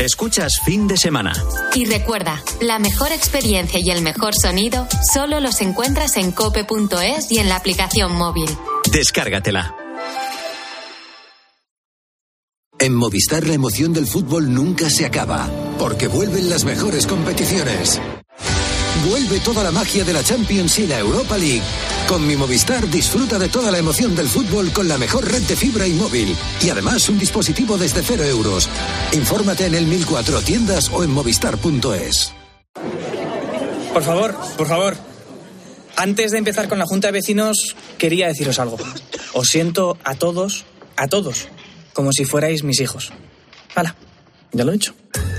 [0.00, 1.32] Escuchas fin de semana.
[1.74, 7.38] Y recuerda, la mejor experiencia y el mejor sonido solo los encuentras en cope.es y
[7.38, 8.48] en la aplicación móvil.
[8.90, 9.76] Descárgatela.
[12.78, 18.00] En Movistar la emoción del fútbol nunca se acaba, porque vuelven las mejores competiciones.
[19.06, 21.62] Vuelve toda la magia de la Champions y la Europa League.
[22.10, 25.54] Con mi Movistar disfruta de toda la emoción del fútbol con la mejor red de
[25.54, 26.36] fibra y móvil.
[26.60, 28.68] Y además un dispositivo desde cero euros.
[29.12, 32.32] Infórmate en el 1004 tiendas o en movistar.es.
[33.92, 34.96] Por favor, por favor.
[35.94, 38.78] Antes de empezar con la Junta de Vecinos, quería deciros algo.
[39.32, 40.64] Os siento a todos,
[40.96, 41.46] a todos,
[41.92, 43.12] como si fuerais mis hijos.
[43.76, 43.94] Hala,
[44.50, 44.96] ya lo he dicho.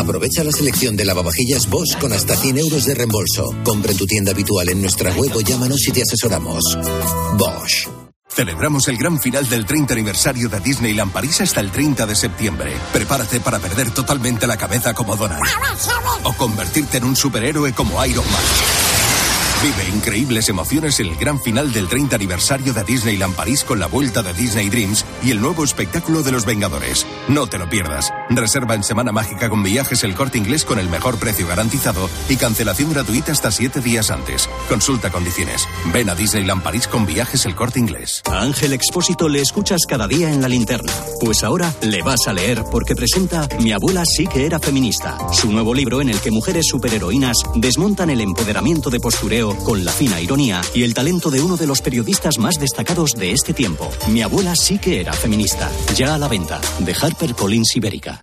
[0.00, 3.54] Aprovecha la selección de lavavajillas Bosch con hasta 100 euros de reembolso.
[3.62, 6.64] Compra en tu tienda habitual en nuestra web o llámanos y te asesoramos.
[7.36, 7.86] Bosch.
[8.26, 12.72] Celebramos el gran final del 30 aniversario de Disneyland París hasta el 30 de septiembre.
[12.94, 15.42] Prepárate para perder totalmente la cabeza como Donald.
[16.24, 18.89] O convertirte en un superhéroe como Iron Man.
[19.62, 24.22] Vive increíbles emociones el gran final del 30 aniversario de Disneyland París con la vuelta
[24.22, 27.06] de Disney Dreams y el nuevo espectáculo de los Vengadores.
[27.28, 28.10] No te lo pierdas.
[28.30, 32.36] Reserva en Semana Mágica con viajes el corte inglés con el mejor precio garantizado y
[32.36, 34.48] cancelación gratuita hasta 7 días antes.
[34.70, 35.68] Consulta condiciones.
[35.92, 38.22] Ven a Disneyland París con viajes el corte inglés.
[38.30, 40.94] A Ángel Expósito le escuchas cada día en la linterna.
[41.20, 45.52] Pues ahora le vas a leer porque presenta Mi abuela sí que era feminista, su
[45.52, 50.20] nuevo libro en el que mujeres superheroínas desmontan el empoderamiento de postureo con la fina
[50.20, 53.90] ironía y el talento de uno de los periodistas más destacados de este tiempo.
[54.08, 55.70] Mi abuela sí que era feminista.
[55.96, 58.22] Ya a la venta de Harper Collins Ibérica.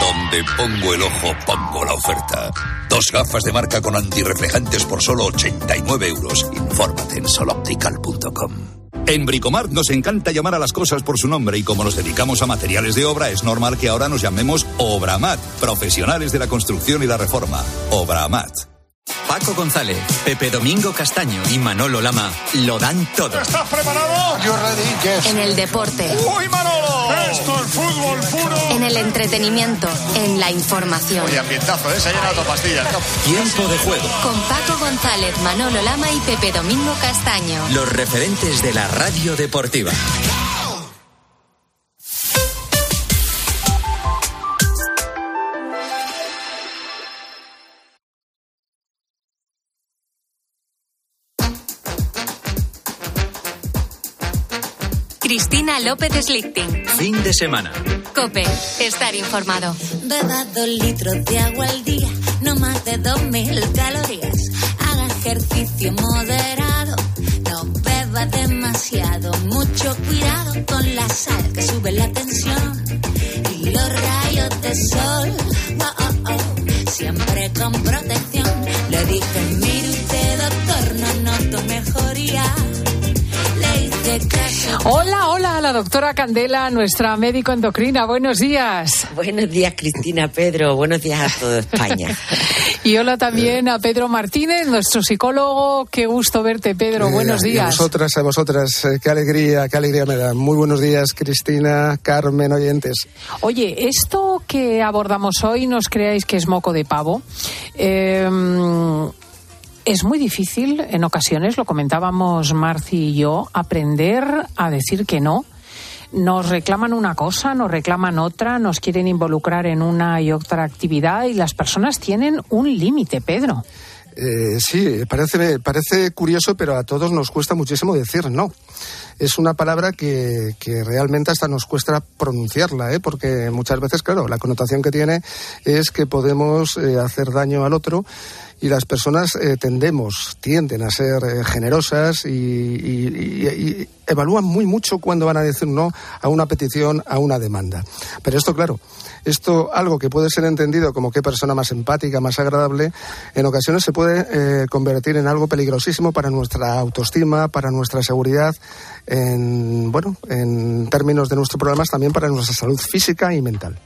[0.00, 2.50] Donde pongo el ojo, pongo la oferta.
[2.88, 6.46] Dos gafas de marca con antirreflejantes por solo 89 euros.
[6.52, 8.52] Infórmate en soloptical.com.
[9.06, 12.40] En Bricomart nos encanta llamar a las cosas por su nombre y como nos dedicamos
[12.40, 17.02] a materiales de obra, es normal que ahora nos llamemos Obramat, profesionales de la construcción
[17.02, 17.62] y la reforma.
[17.90, 18.73] Obramat.
[19.28, 23.40] Paco González, Pepe Domingo Castaño y Manolo Lama lo dan todo.
[23.40, 24.38] ¿Estás preparado?
[24.44, 26.16] Yo ready, En el deporte.
[26.36, 27.12] ¡Uy, Manolo!
[27.30, 28.56] Esto es fútbol puro.
[28.70, 31.26] En el entretenimiento, en la información.
[31.26, 32.00] Oye, ambientazo, ¿eh?
[32.00, 32.86] Se ha llenado pastillas.
[33.24, 34.08] Tiempo de juego.
[34.22, 37.60] Con Paco González, Manolo Lama y Pepe Domingo Castaño.
[37.72, 39.92] Los referentes de la radio deportiva.
[55.84, 56.86] López Slichting.
[56.96, 57.70] Fin de semana.
[58.14, 58.42] Cope,
[58.80, 59.76] estar informado.
[60.04, 62.08] Beba dos litros de agua al día,
[62.40, 64.38] no más de dos mil calorías.
[64.78, 66.96] Haga ejercicio moderado,
[67.50, 69.30] no beba demasiado.
[69.48, 72.84] Mucho cuidado con la sal que sube la tensión
[73.54, 75.36] y los rayos de sol.
[75.80, 78.50] Oh, oh, oh, siempre con protección.
[78.90, 82.73] Le dije, mire usted, doctor, no noto mejoría.
[84.84, 88.06] Hola, hola, la doctora Candela, nuestra médico endocrina.
[88.06, 89.08] Buenos días.
[89.16, 90.76] Buenos días, Cristina, Pedro.
[90.76, 92.16] Buenos días a toda España.
[92.84, 95.86] Y hola también a Pedro Martínez, nuestro psicólogo.
[95.86, 97.10] Qué gusto verte, Pedro.
[97.10, 97.66] Buenos y A días.
[97.78, 98.84] vosotras, a vosotras.
[98.84, 100.34] eh, qué alegría, qué alegría me da.
[100.34, 103.08] Muy buenos días, Cristina, Carmen, oyentes.
[103.40, 107.22] Oye, esto que abordamos hoy, no os creáis que es moco de pavo.
[107.74, 108.28] Eh,
[109.84, 114.24] es muy difícil en ocasiones, lo comentábamos Marci y yo, aprender
[114.56, 115.44] a decir que no.
[116.12, 121.24] Nos reclaman una cosa, nos reclaman otra, nos quieren involucrar en una y otra actividad
[121.24, 123.64] y las personas tienen un límite, Pedro.
[124.16, 128.52] Eh, sí, parece, parece curioso, pero a todos nos cuesta muchísimo decir no.
[129.18, 133.00] Es una palabra que, que realmente hasta nos cuesta pronunciarla, ¿eh?
[133.00, 135.20] porque muchas veces, claro, la connotación que tiene
[135.64, 138.04] es que podemos eh, hacer daño al otro
[138.64, 145.26] y las personas eh, tendemos, tienden a ser eh, generosas y, evalúan muy mucho cuando
[145.26, 145.90] van a decir no
[146.22, 147.84] a una petición, a una demanda.
[148.22, 148.80] Pero esto, claro,
[149.26, 152.90] esto algo que puede ser entendido como qué persona más empática, más agradable,
[153.34, 158.54] en ocasiones se puede eh, convertir en algo peligrosísimo para nuestra autoestima, para nuestra seguridad,
[159.06, 163.78] en bueno, en términos de nuestros problemas también para nuestra salud física y mental.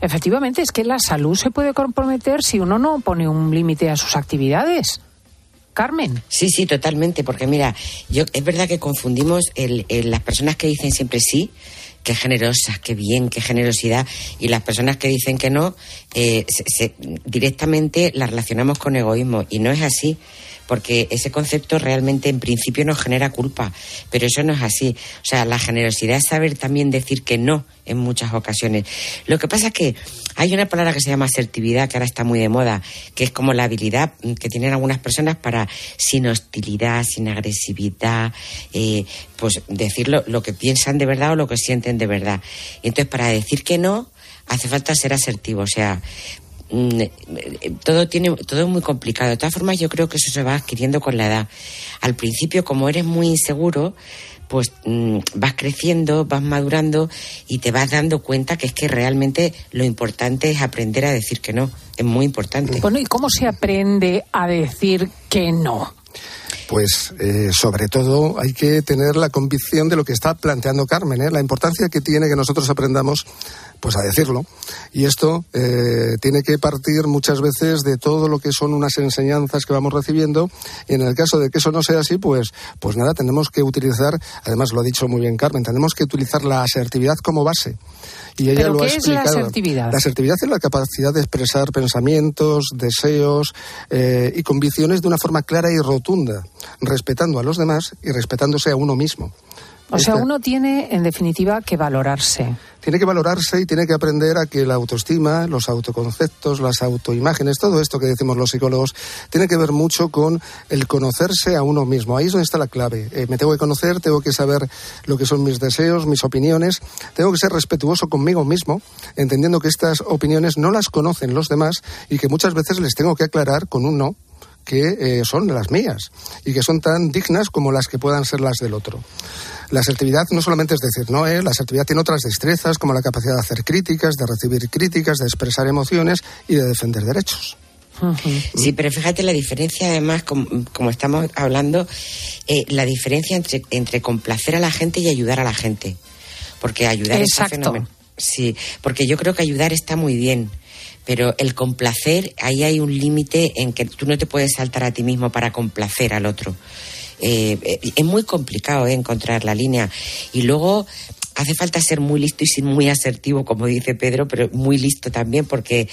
[0.00, 3.96] Efectivamente, es que la salud se puede comprometer si uno no pone un límite a
[3.96, 5.00] sus actividades.
[5.74, 6.22] Carmen.
[6.28, 7.74] Sí, sí, totalmente, porque mira,
[8.08, 11.50] yo es verdad que confundimos el, las personas que dicen siempre sí,
[12.02, 14.06] qué generosas, qué bien, qué generosidad,
[14.38, 15.76] y las personas que dicen que no,
[16.14, 16.94] eh, se- se-
[17.24, 20.16] directamente las relacionamos con egoísmo, y no es así.
[20.70, 23.72] Porque ese concepto realmente en principio nos genera culpa,
[24.08, 24.94] pero eso no es así.
[25.16, 28.84] O sea, la generosidad es saber también decir que no en muchas ocasiones.
[29.26, 29.96] Lo que pasa es que
[30.36, 32.82] hay una palabra que se llama asertividad, que ahora está muy de moda,
[33.16, 38.32] que es como la habilidad que tienen algunas personas para, sin hostilidad, sin agresividad,
[38.72, 39.04] eh,
[39.38, 42.40] pues decir lo, que piensan de verdad o lo que sienten de verdad.
[42.80, 44.08] Y entonces, para decir que no,
[44.50, 45.62] hace falta ser asertivo.
[45.62, 46.00] O sea,
[47.82, 50.54] todo tiene todo es muy complicado de todas formas yo creo que eso se va
[50.54, 51.48] adquiriendo con la edad
[52.00, 53.94] al principio como eres muy inseguro
[54.48, 57.10] pues mm, vas creciendo vas madurando
[57.48, 61.40] y te vas dando cuenta que es que realmente lo importante es aprender a decir
[61.40, 65.92] que no es muy importante Bueno, ¿y cómo se aprende a decir que no?
[66.68, 71.20] Pues eh, sobre todo hay que tener la convicción de lo que está planteando Carmen,
[71.20, 71.30] ¿eh?
[71.30, 73.26] la importancia que tiene que nosotros aprendamos
[73.80, 74.44] pues a decirlo.
[74.92, 79.64] Y esto eh, tiene que partir muchas veces de todo lo que son unas enseñanzas
[79.64, 80.50] que vamos recibiendo.
[80.88, 83.62] Y en el caso de que eso no sea así, pues, pues nada, tenemos que
[83.62, 87.76] utilizar, además lo ha dicho muy bien Carmen, tenemos que utilizar la asertividad como base.
[88.36, 89.38] Y ella ¿Pero lo ha qué es la explicado.
[89.38, 89.92] asertividad?
[89.92, 93.52] La asertividad es la capacidad de expresar pensamientos, deseos
[93.90, 96.42] eh, y convicciones de una forma clara y rotunda,
[96.80, 99.32] respetando a los demás y respetándose a uno mismo.
[99.92, 102.54] O sea, Esta- uno tiene, en definitiva, que valorarse.
[102.80, 107.58] tiene que valorarse y tiene que aprender a que la autoestima, los autoconceptos, las autoimágenes,
[107.58, 108.94] todo esto que decimos los psicólogos,
[109.30, 112.16] tiene que ver mucho con el conocerse a uno mismo.
[112.16, 113.08] Ahí es donde está la clave.
[113.12, 114.68] Eh, me tengo que conocer, tengo que saber
[115.06, 116.80] lo que son mis deseos, mis opiniones,
[117.14, 118.80] tengo que ser respetuoso conmigo mismo,
[119.16, 123.14] entendiendo que estas opiniones no las conocen los demás y que muchas veces les tengo
[123.16, 124.14] que aclarar con un no
[124.64, 126.12] que eh, son las mías
[126.44, 129.00] y que son tan dignas como las que puedan ser las del otro.
[129.70, 131.42] La asertividad no solamente es decir no, ¿eh?
[131.42, 135.26] la asertividad tiene otras destrezas como la capacidad de hacer críticas, de recibir críticas, de
[135.26, 137.56] expresar emociones y de defender derechos.
[138.54, 141.86] Sí, pero fíjate la diferencia, además, como, estamos hablando,
[142.46, 145.96] eh, la diferencia entre, entre complacer a la gente y ayudar a la gente.
[146.60, 147.88] Porque ayudar es fenómeno.
[148.16, 150.50] Sí, porque yo creo que ayudar está muy bien.
[151.06, 154.92] Pero el complacer, ahí hay un límite en que tú no te puedes saltar a
[154.92, 156.54] ti mismo para complacer al otro.
[157.20, 159.90] Eh, eh, es muy complicado encontrar la línea.
[160.32, 160.86] Y luego
[161.40, 165.10] hace falta ser muy listo y ser muy asertivo, como dice Pedro, pero muy listo
[165.10, 165.88] también, porque,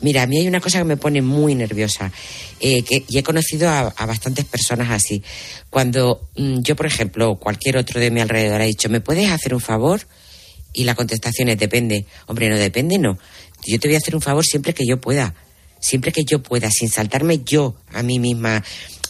[0.00, 2.12] mira, a mí hay una cosa que me pone muy nerviosa,
[2.60, 5.22] eh, que, y he conocido a, bastantes personas así.
[5.70, 9.30] Cuando mm, yo, por ejemplo, o cualquier otro de mi alrededor ha dicho, ¿me puedes
[9.30, 10.02] hacer un favor?
[10.72, 12.06] Y la contestación es, depende.
[12.26, 13.18] Hombre, no depende, no.
[13.66, 15.34] Yo te voy a hacer un favor siempre que yo pueda.
[15.80, 18.62] Siempre que yo pueda, sin saltarme yo a mí misma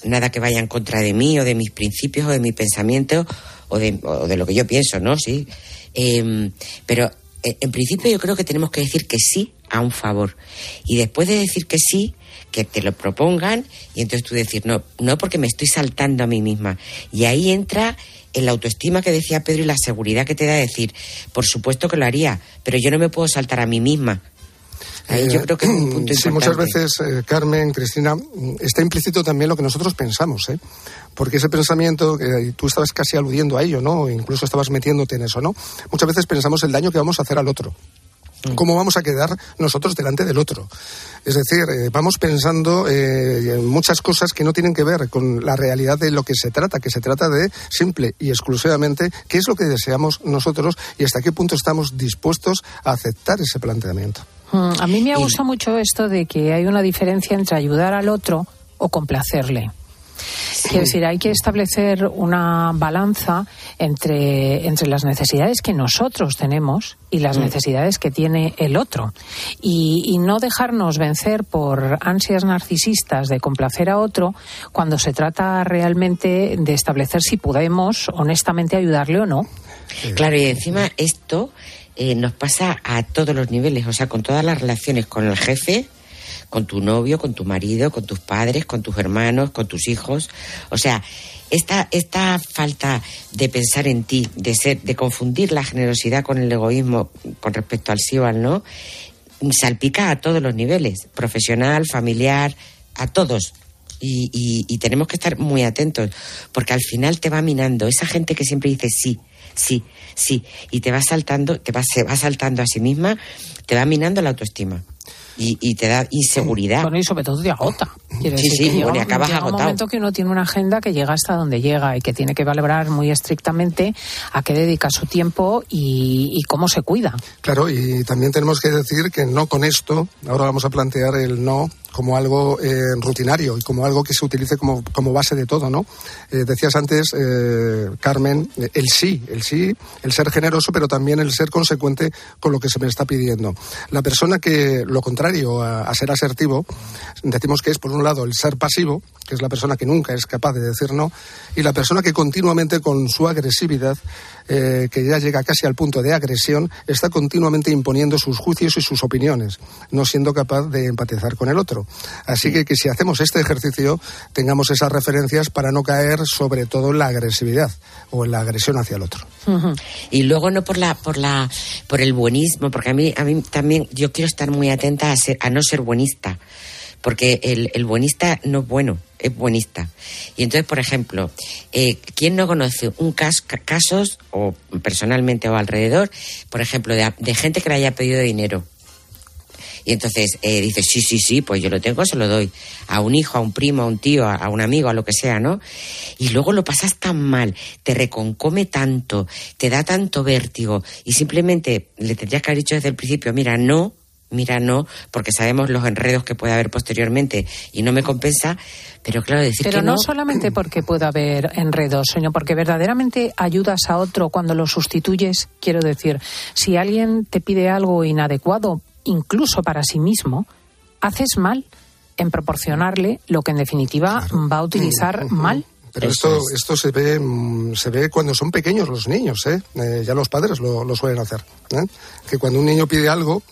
[0.04, 3.26] nada que vaya en contra de mí o de mis principios o de mi pensamiento
[3.68, 5.16] o de, o de lo que yo pienso, ¿no?
[5.16, 5.46] Sí.
[5.94, 6.52] Em,
[6.86, 7.10] pero
[7.42, 10.36] eh, en principio yo creo que tenemos que decir que sí a un favor.
[10.84, 12.14] Y después de decir que sí,
[12.50, 16.26] que te lo propongan y entonces tú decir, no, no porque me estoy saltando a
[16.26, 16.78] mí misma.
[17.10, 17.96] Y ahí entra
[18.32, 20.94] el autoestima que decía Pedro y la seguridad que te da decir,
[21.32, 24.22] por supuesto que lo haría, pero yo no me puedo saltar a mí misma.
[25.08, 28.16] Yo eh, creo que es un punto sí, muchas veces, eh, Carmen, Cristina,
[28.60, 30.58] está implícito también lo que nosotros pensamos, ¿eh?
[31.14, 34.08] porque ese pensamiento, que tú estabas casi aludiendo a ello, ¿no?
[34.08, 35.54] Incluso estabas metiéndote en eso, ¿no?
[35.90, 37.74] Muchas veces pensamos el daño que vamos a hacer al otro.
[38.44, 38.54] Mm.
[38.54, 40.68] ¿Cómo vamos a quedar nosotros delante del otro?
[41.24, 45.44] Es decir, eh, vamos pensando eh, en muchas cosas que no tienen que ver con
[45.44, 49.38] la realidad de lo que se trata, que se trata de simple y exclusivamente qué
[49.38, 54.22] es lo que deseamos nosotros y hasta qué punto estamos dispuestos a aceptar ese planteamiento.
[54.52, 58.08] Mm, a mí me gusta mucho esto de que hay una diferencia entre ayudar al
[58.08, 58.46] otro
[58.78, 59.70] o complacerle.
[60.68, 63.46] Quiero decir, hay que establecer una balanza
[63.78, 67.40] entre, entre las necesidades que nosotros tenemos y las mm.
[67.40, 69.12] necesidades que tiene el otro.
[69.60, 74.34] Y, y, no dejarnos vencer por ansias narcisistas de complacer a otro
[74.72, 79.42] cuando se trata realmente de establecer si podemos honestamente ayudarle o no.
[80.14, 81.50] Claro, y encima esto
[81.96, 85.36] eh, nos pasa a todos los niveles, o sea, con todas las relaciones con el
[85.36, 85.86] jefe,
[86.48, 90.30] con tu novio, con tu marido, con tus padres, con tus hermanos, con tus hijos.
[90.70, 91.02] O sea,
[91.50, 96.50] esta, esta falta de pensar en ti, de ser, de confundir la generosidad con el
[96.50, 98.62] egoísmo con respecto al sí o al no,
[99.50, 102.56] salpica a todos los niveles, profesional, familiar,
[102.94, 103.54] a todos.
[104.00, 106.10] Y, y, tenemos que estar muy atentos,
[106.50, 107.86] porque al final te va minando.
[107.86, 109.20] Esa gente que siempre dice sí,
[109.54, 109.82] sí,
[110.14, 113.16] sí, y te va saltando, te va, se va saltando a sí misma,
[113.66, 114.82] te va minando la autoestima
[115.36, 116.82] y, te da inseguridad.
[116.82, 117.88] Bueno, y sobre todo te agota.
[118.20, 121.34] sí, sí, y acabas llega un momento que uno tiene una agenda que llega hasta
[121.34, 123.94] donde llega y que tiene que valorar muy estrictamente
[124.32, 127.16] a qué dedica su tiempo y, cómo se cuida.
[127.40, 131.42] Claro, y también tenemos que decir que no con esto, ahora vamos a plantear el
[131.42, 135.46] no como algo eh, rutinario y como algo que se utilice como, como base de
[135.46, 135.84] todo, ¿no?
[136.30, 141.32] Eh, decías antes, eh, Carmen, el sí, el sí, el ser generoso, pero también el
[141.32, 143.54] ser consecuente con lo que se me está pidiendo.
[143.90, 146.64] La persona que, lo contrario a, ser asertivo,
[147.22, 150.14] decimos que es, por un lado, el ser pasivo, que es la persona que nunca
[150.14, 151.12] es capaz de decir no,
[151.54, 153.98] y la persona que continuamente con su agresividad
[154.48, 158.82] eh, que ya llega casi al punto de agresión, está continuamente imponiendo sus juicios y
[158.82, 161.81] sus opiniones, no siendo capaz de empatizar con el otro.
[162.26, 164.00] Así que, que si hacemos este ejercicio,
[164.32, 167.70] tengamos esas referencias para no caer sobre todo en la agresividad
[168.10, 169.26] o en la agresión hacia el otro.
[170.10, 171.50] Y luego no por la, por la,
[171.86, 175.14] por el buenismo, porque a mí, a mí también yo quiero estar muy atenta a,
[175.40, 176.38] a no ser buenista
[177.02, 179.88] porque el, el buenista no es bueno, es buenista.
[180.36, 181.30] Y entonces, por ejemplo,
[181.72, 186.10] eh, ¿quién no conoce un caso, casos, o personalmente o alrededor,
[186.48, 188.64] por ejemplo, de, de gente que le haya pedido dinero?
[189.84, 192.50] Y entonces eh, dice, sí, sí, sí, pues yo lo tengo, se lo doy
[192.88, 195.04] a un hijo, a un primo, a un tío, a, a, un amigo, a lo
[195.04, 195.60] que sea, ¿no?
[196.18, 199.26] Y luego lo pasas tan mal, te reconcome tanto,
[199.56, 203.56] te da tanto vértigo y simplemente le tendrías que haber dicho desde el principio, mira,
[203.56, 203.94] no,
[204.32, 208.56] mira, no, porque sabemos los enredos que puede haber posteriormente y no me compensa,
[209.02, 209.98] pero claro, decir pero que no...
[209.98, 215.80] solamente porque pueda haber enredos, sino porque verdaderamente ayudas a otro cuando lo sustituyes, quiero
[215.80, 216.18] decir,
[216.54, 220.46] si alguien te pide algo inadecuado, incluso para sí mismo,
[221.00, 221.66] haces mal
[222.16, 225.64] en proporcionarle lo que en definitiva va a utilizar mal.
[225.92, 229.60] Pero esto, esto se ve mm, se ve cuando son pequeños los niños, ¿eh?
[229.74, 231.44] eh ya los padres lo, suelen hacer.
[231.70, 231.86] ¿eh?
[232.28, 233.42] Que cuando un niño pide algo,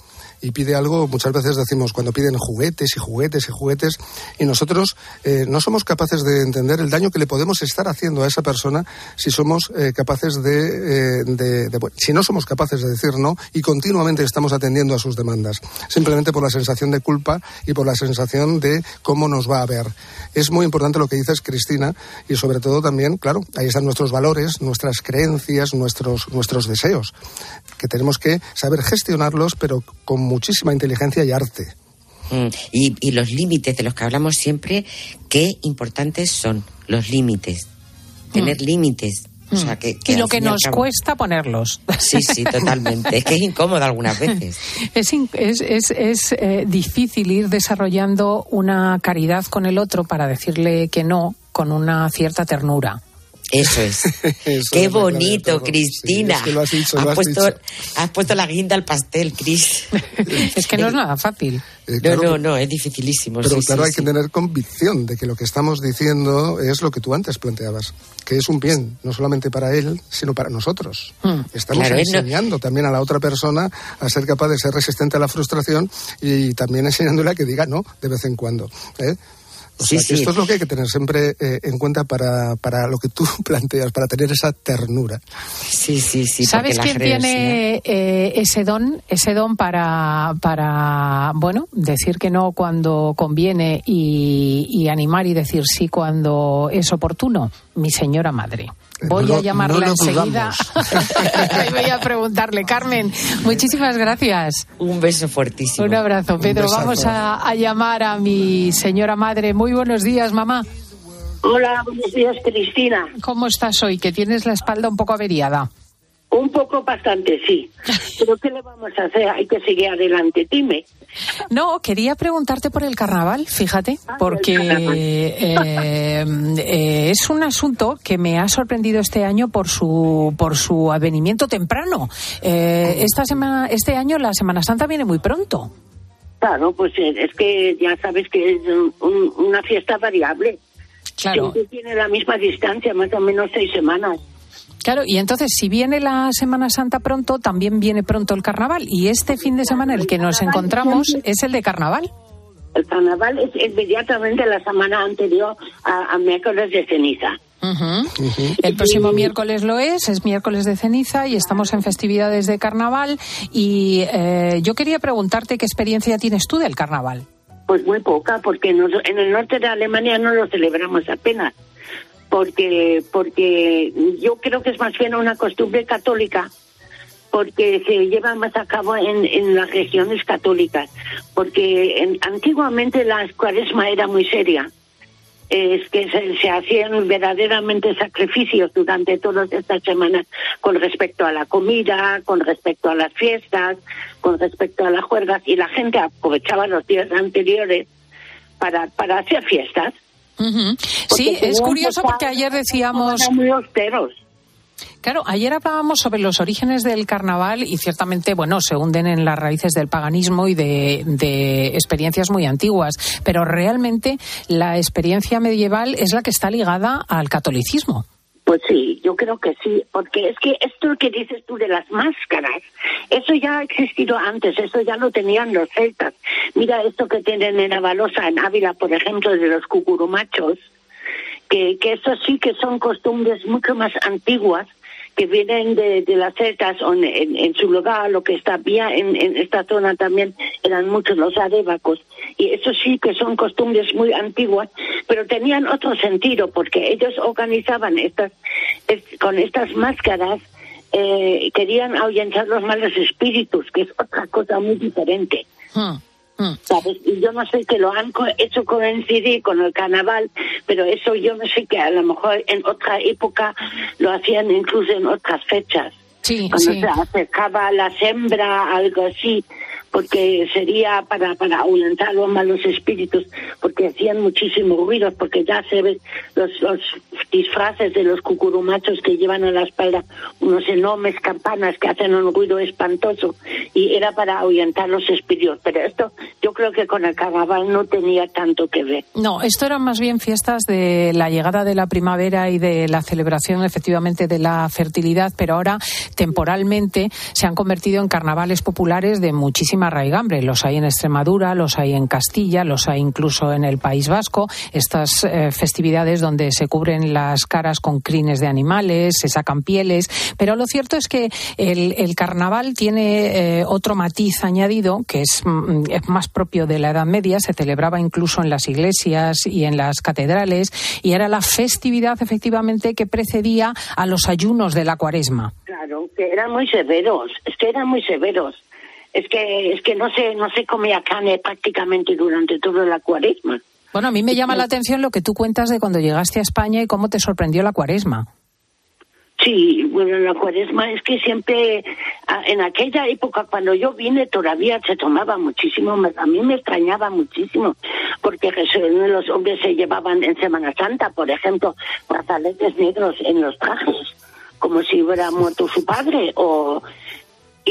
[0.41, 3.99] y pide algo, muchas veces decimos cuando piden juguetes y juguetes y juguetes,
[4.39, 8.23] y nosotros eh, no somos capaces de entender el daño que le podemos estar haciendo
[8.23, 8.85] a esa persona
[9.17, 14.23] si somos eh, capaces de, de, si no somos capaces de decir no y continuamente
[14.25, 18.61] estamos atendiendo a sus demandas, simplemente por la sensación de culpa y por la sensación
[18.61, 19.87] de cómo nos va a ver.
[20.35, 21.95] Es muy importante lo que dices, Cristina,
[22.29, 27.13] y sobre todo también, claro, ahí están nuestros valores, nuestras creencias, nuestros, nuestros deseos,
[27.79, 31.75] que tenemos que saber gestionarlos, pero con muchísima inteligencia y arte.
[32.31, 34.85] Mm, y, los límites de los que hablamos siempre,
[35.29, 37.67] qué importantes son los límites.
[38.33, 38.65] Tener mm.
[38.65, 39.25] límites.
[39.53, 41.81] O sea, que, y lo que nos cuesta ponerlos.
[41.99, 43.17] Sí, sí, totalmente.
[43.17, 44.57] es que es incómodo algunas veces.
[44.95, 51.03] Es, es, es, eh, difícil ir desarrollando una caridad con el otro para decirle que
[51.03, 53.03] no con una cierta ternura.
[53.51, 54.03] Eso es.
[54.71, 56.37] Qué bonito, Cristina.
[57.97, 59.85] has, puesto, la guinda al pastel, Cris.
[60.55, 61.61] es que no es nada fácil.
[61.87, 63.41] Eh, no, no, no, es dificilísimo.
[63.41, 67.01] Pero claro, hay que tener convicción de que lo que estamos diciendo es lo que
[67.01, 67.93] tú antes planteabas,
[68.25, 71.13] que es un bien, no solamente para él, sino para nosotros.
[71.23, 71.41] Hmm.
[71.53, 75.29] Estamos enseñando también a la otra persona a ser capaz de ser resistente a la
[75.29, 75.91] frustración
[76.21, 78.71] y también enseñándole a que diga no de vez en cuando.
[78.99, 79.17] ¿eh?
[79.81, 82.99] Sí, Esto es lo que hay que tener siempre eh, en cuenta para, para lo
[82.99, 85.21] que tú planteas, para tener esa ternura.
[85.57, 86.45] Sí, sí, sí.
[86.45, 93.15] ¿Sabes quién tiene eh, ese don, ese don para, para, bueno, decir que no cuando
[93.17, 97.51] conviene y, y animar y decir sí cuando es oportuno?
[97.81, 98.71] Mi señora madre.
[99.09, 100.51] Voy a llamarla enseguida
[101.67, 102.65] y voy a preguntarle.
[102.65, 103.11] Carmen,
[103.43, 104.67] muchísimas gracias.
[104.79, 105.87] Un beso fuertísimo.
[105.87, 106.69] Un abrazo, Pedro.
[106.69, 109.55] Vamos a, llamar a mi señora madre.
[109.55, 110.63] Muy buenos días, mamá.
[111.41, 113.07] Hola, buenos días, Cristina.
[113.23, 113.97] ¿Cómo estás hoy?
[113.97, 115.71] Que tienes la espalda un poco averiada.
[116.41, 117.71] Un poco bastante, sí.
[118.19, 119.29] Pero ¿qué le vamos a hacer?
[119.29, 120.47] Hay que seguir adelante.
[120.51, 120.87] Dime.
[121.51, 126.25] No, quería preguntarte por el carnaval, fíjate, ah, porque eh,
[126.59, 131.47] eh, es un asunto que me ha sorprendido este año por su por su avenimiento
[131.47, 132.09] temprano.
[132.41, 135.71] Eh, esta semana, este año la Semana Santa viene muy pronto.
[136.39, 138.63] Claro, pues es que ya sabes que es
[139.01, 140.59] una fiesta variable.
[141.21, 141.53] Claro.
[141.69, 144.19] tiene la misma distancia, más o menos seis semanas.
[144.83, 148.87] Claro, y entonces si viene la Semana Santa pronto, también viene pronto el carnaval.
[148.89, 152.11] Y este fin de semana el que nos encontramos es el de carnaval.
[152.75, 157.39] El carnaval es inmediatamente la semana anterior a, miércoles de ceniza.
[158.63, 163.19] El próximo miércoles lo es, es miércoles de ceniza y estamos en festividades de carnaval.
[163.53, 167.25] Y eh, yo quería preguntarte qué experiencia tienes tú del carnaval.
[167.67, 171.53] Pues muy poca, porque en el norte de Alemania no lo celebramos apenas
[172.31, 176.49] porque, porque yo creo que es más bien una costumbre católica,
[177.31, 180.91] porque se lleva más a cabo en, en las regiones católicas,
[181.35, 184.71] porque antiguamente la cuaresma era muy seria.
[185.49, 190.27] Es que se, hacían verdaderamente sacrificios durante todas estas semanas
[190.61, 193.77] con respecto a la comida, con respecto a las fiestas,
[194.21, 197.89] con respecto a las juergas, y la gente aprovechaba los días anteriores
[198.61, 199.93] para, para hacer fiestas.
[201.09, 203.21] Sí, es curioso porque ayer decíamos...
[203.31, 204.11] Muy austeros.
[205.01, 209.39] Claro, ayer hablábamos sobre los orígenes del carnaval y ciertamente, bueno, se hunden en las
[209.39, 214.19] raíces del paganismo y de, de, experiencias muy antiguas, pero realmente
[214.49, 218.05] la experiencia medieval es la que está ligada al catolicismo.
[218.51, 221.89] Pues sí, yo creo que sí, porque es que esto que dices tú de las
[221.89, 222.61] máscaras,
[223.09, 226.15] eso ya ha existido antes, eso ya lo tenían los celtas.
[226.57, 230.59] Mira esto que tienen en Avalosa, en Ávila, por ejemplo, de los cucurumachos,
[231.49, 234.67] que, que eso sí que son costumbres mucho más antiguas
[235.15, 239.63] que vienen de, las celtas o en, su lugar, lo que está en, en, esta
[239.63, 240.35] zona también
[240.65, 242.01] eran muchos los adébacos.
[242.41, 244.71] Y eso sí que son costumbres muy antiguas,
[245.07, 248.33] pero tenían otro sentido, porque ellos organizaban estas,
[249.21, 250.41] con estas máscaras,
[250.91, 255.45] eh, querían ahuyentar los malos espíritus, que es otra cosa muy diferente.
[255.75, 255.97] Hmm.
[256.39, 256.55] Hmm.
[256.63, 256.97] ¿Sabes?
[257.05, 260.31] Y yo no sé que lo han hecho coincidir con el carnaval,
[260.65, 263.55] pero eso yo no sé que a lo mejor en otra época
[263.99, 265.93] lo hacían incluso en otras fechas.
[266.23, 269.45] Sí, Cuando se acercaba la sembra, algo así
[269.91, 273.27] porque sería para, para ahuyentar los malos espíritus,
[273.61, 275.99] porque hacían muchísimo ruido, porque ya se ven
[276.35, 276.81] los, los
[277.33, 280.05] disfraces de los cucurumachos que llevan a la espalda
[280.41, 283.35] unos enormes campanas que hacen un ruido espantoso,
[283.75, 285.59] y era para ahuyentar los espíritus.
[285.63, 289.05] Pero esto yo creo que con el carnaval no tenía tanto que ver.
[289.15, 293.03] No, esto eran más bien fiestas de la llegada de la primavera y de la
[293.03, 295.79] celebración efectivamente de la fertilidad, pero ahora
[296.15, 300.43] temporalmente se han convertido en carnavales populares de muchísima muchísima raigambre.
[300.43, 304.47] Los hay en Extremadura, los hay en Castilla, los hay incluso en el País Vasco.
[304.73, 310.09] Estas eh, festividades donde se cubren las caras con crines de animales, se sacan pieles.
[310.37, 315.85] Pero lo cierto es que el, carnaval tiene eh, otro matiz añadido que es, mm,
[315.91, 317.41] es más propio de la Edad Media.
[317.41, 320.71] Se celebraba incluso en las iglesias y en las catedrales
[321.03, 325.55] y era la festividad efectivamente que precedía a los ayunos de la cuaresma.
[325.65, 328.55] Claro, que eran muy severos, es que eran muy severos.
[329.13, 333.61] Es que es que no se no se comía carne prácticamente durante toda la cuaresma.
[333.93, 336.43] Bueno, a mí me llama la atención lo que tú cuentas de cuando llegaste a
[336.43, 338.27] España y cómo te sorprendió la cuaresma.
[339.43, 341.83] Sí, bueno, la cuaresma es que siempre,
[342.45, 347.75] en aquella época cuando yo vine todavía se tomaba muchísimo, a mí me extrañaba muchísimo,
[348.21, 351.75] porque los hombres se llevaban en Semana Santa, por ejemplo,
[352.07, 353.97] brazaletes negros en los trajes,
[354.59, 356.83] como si hubiera muerto su padre, o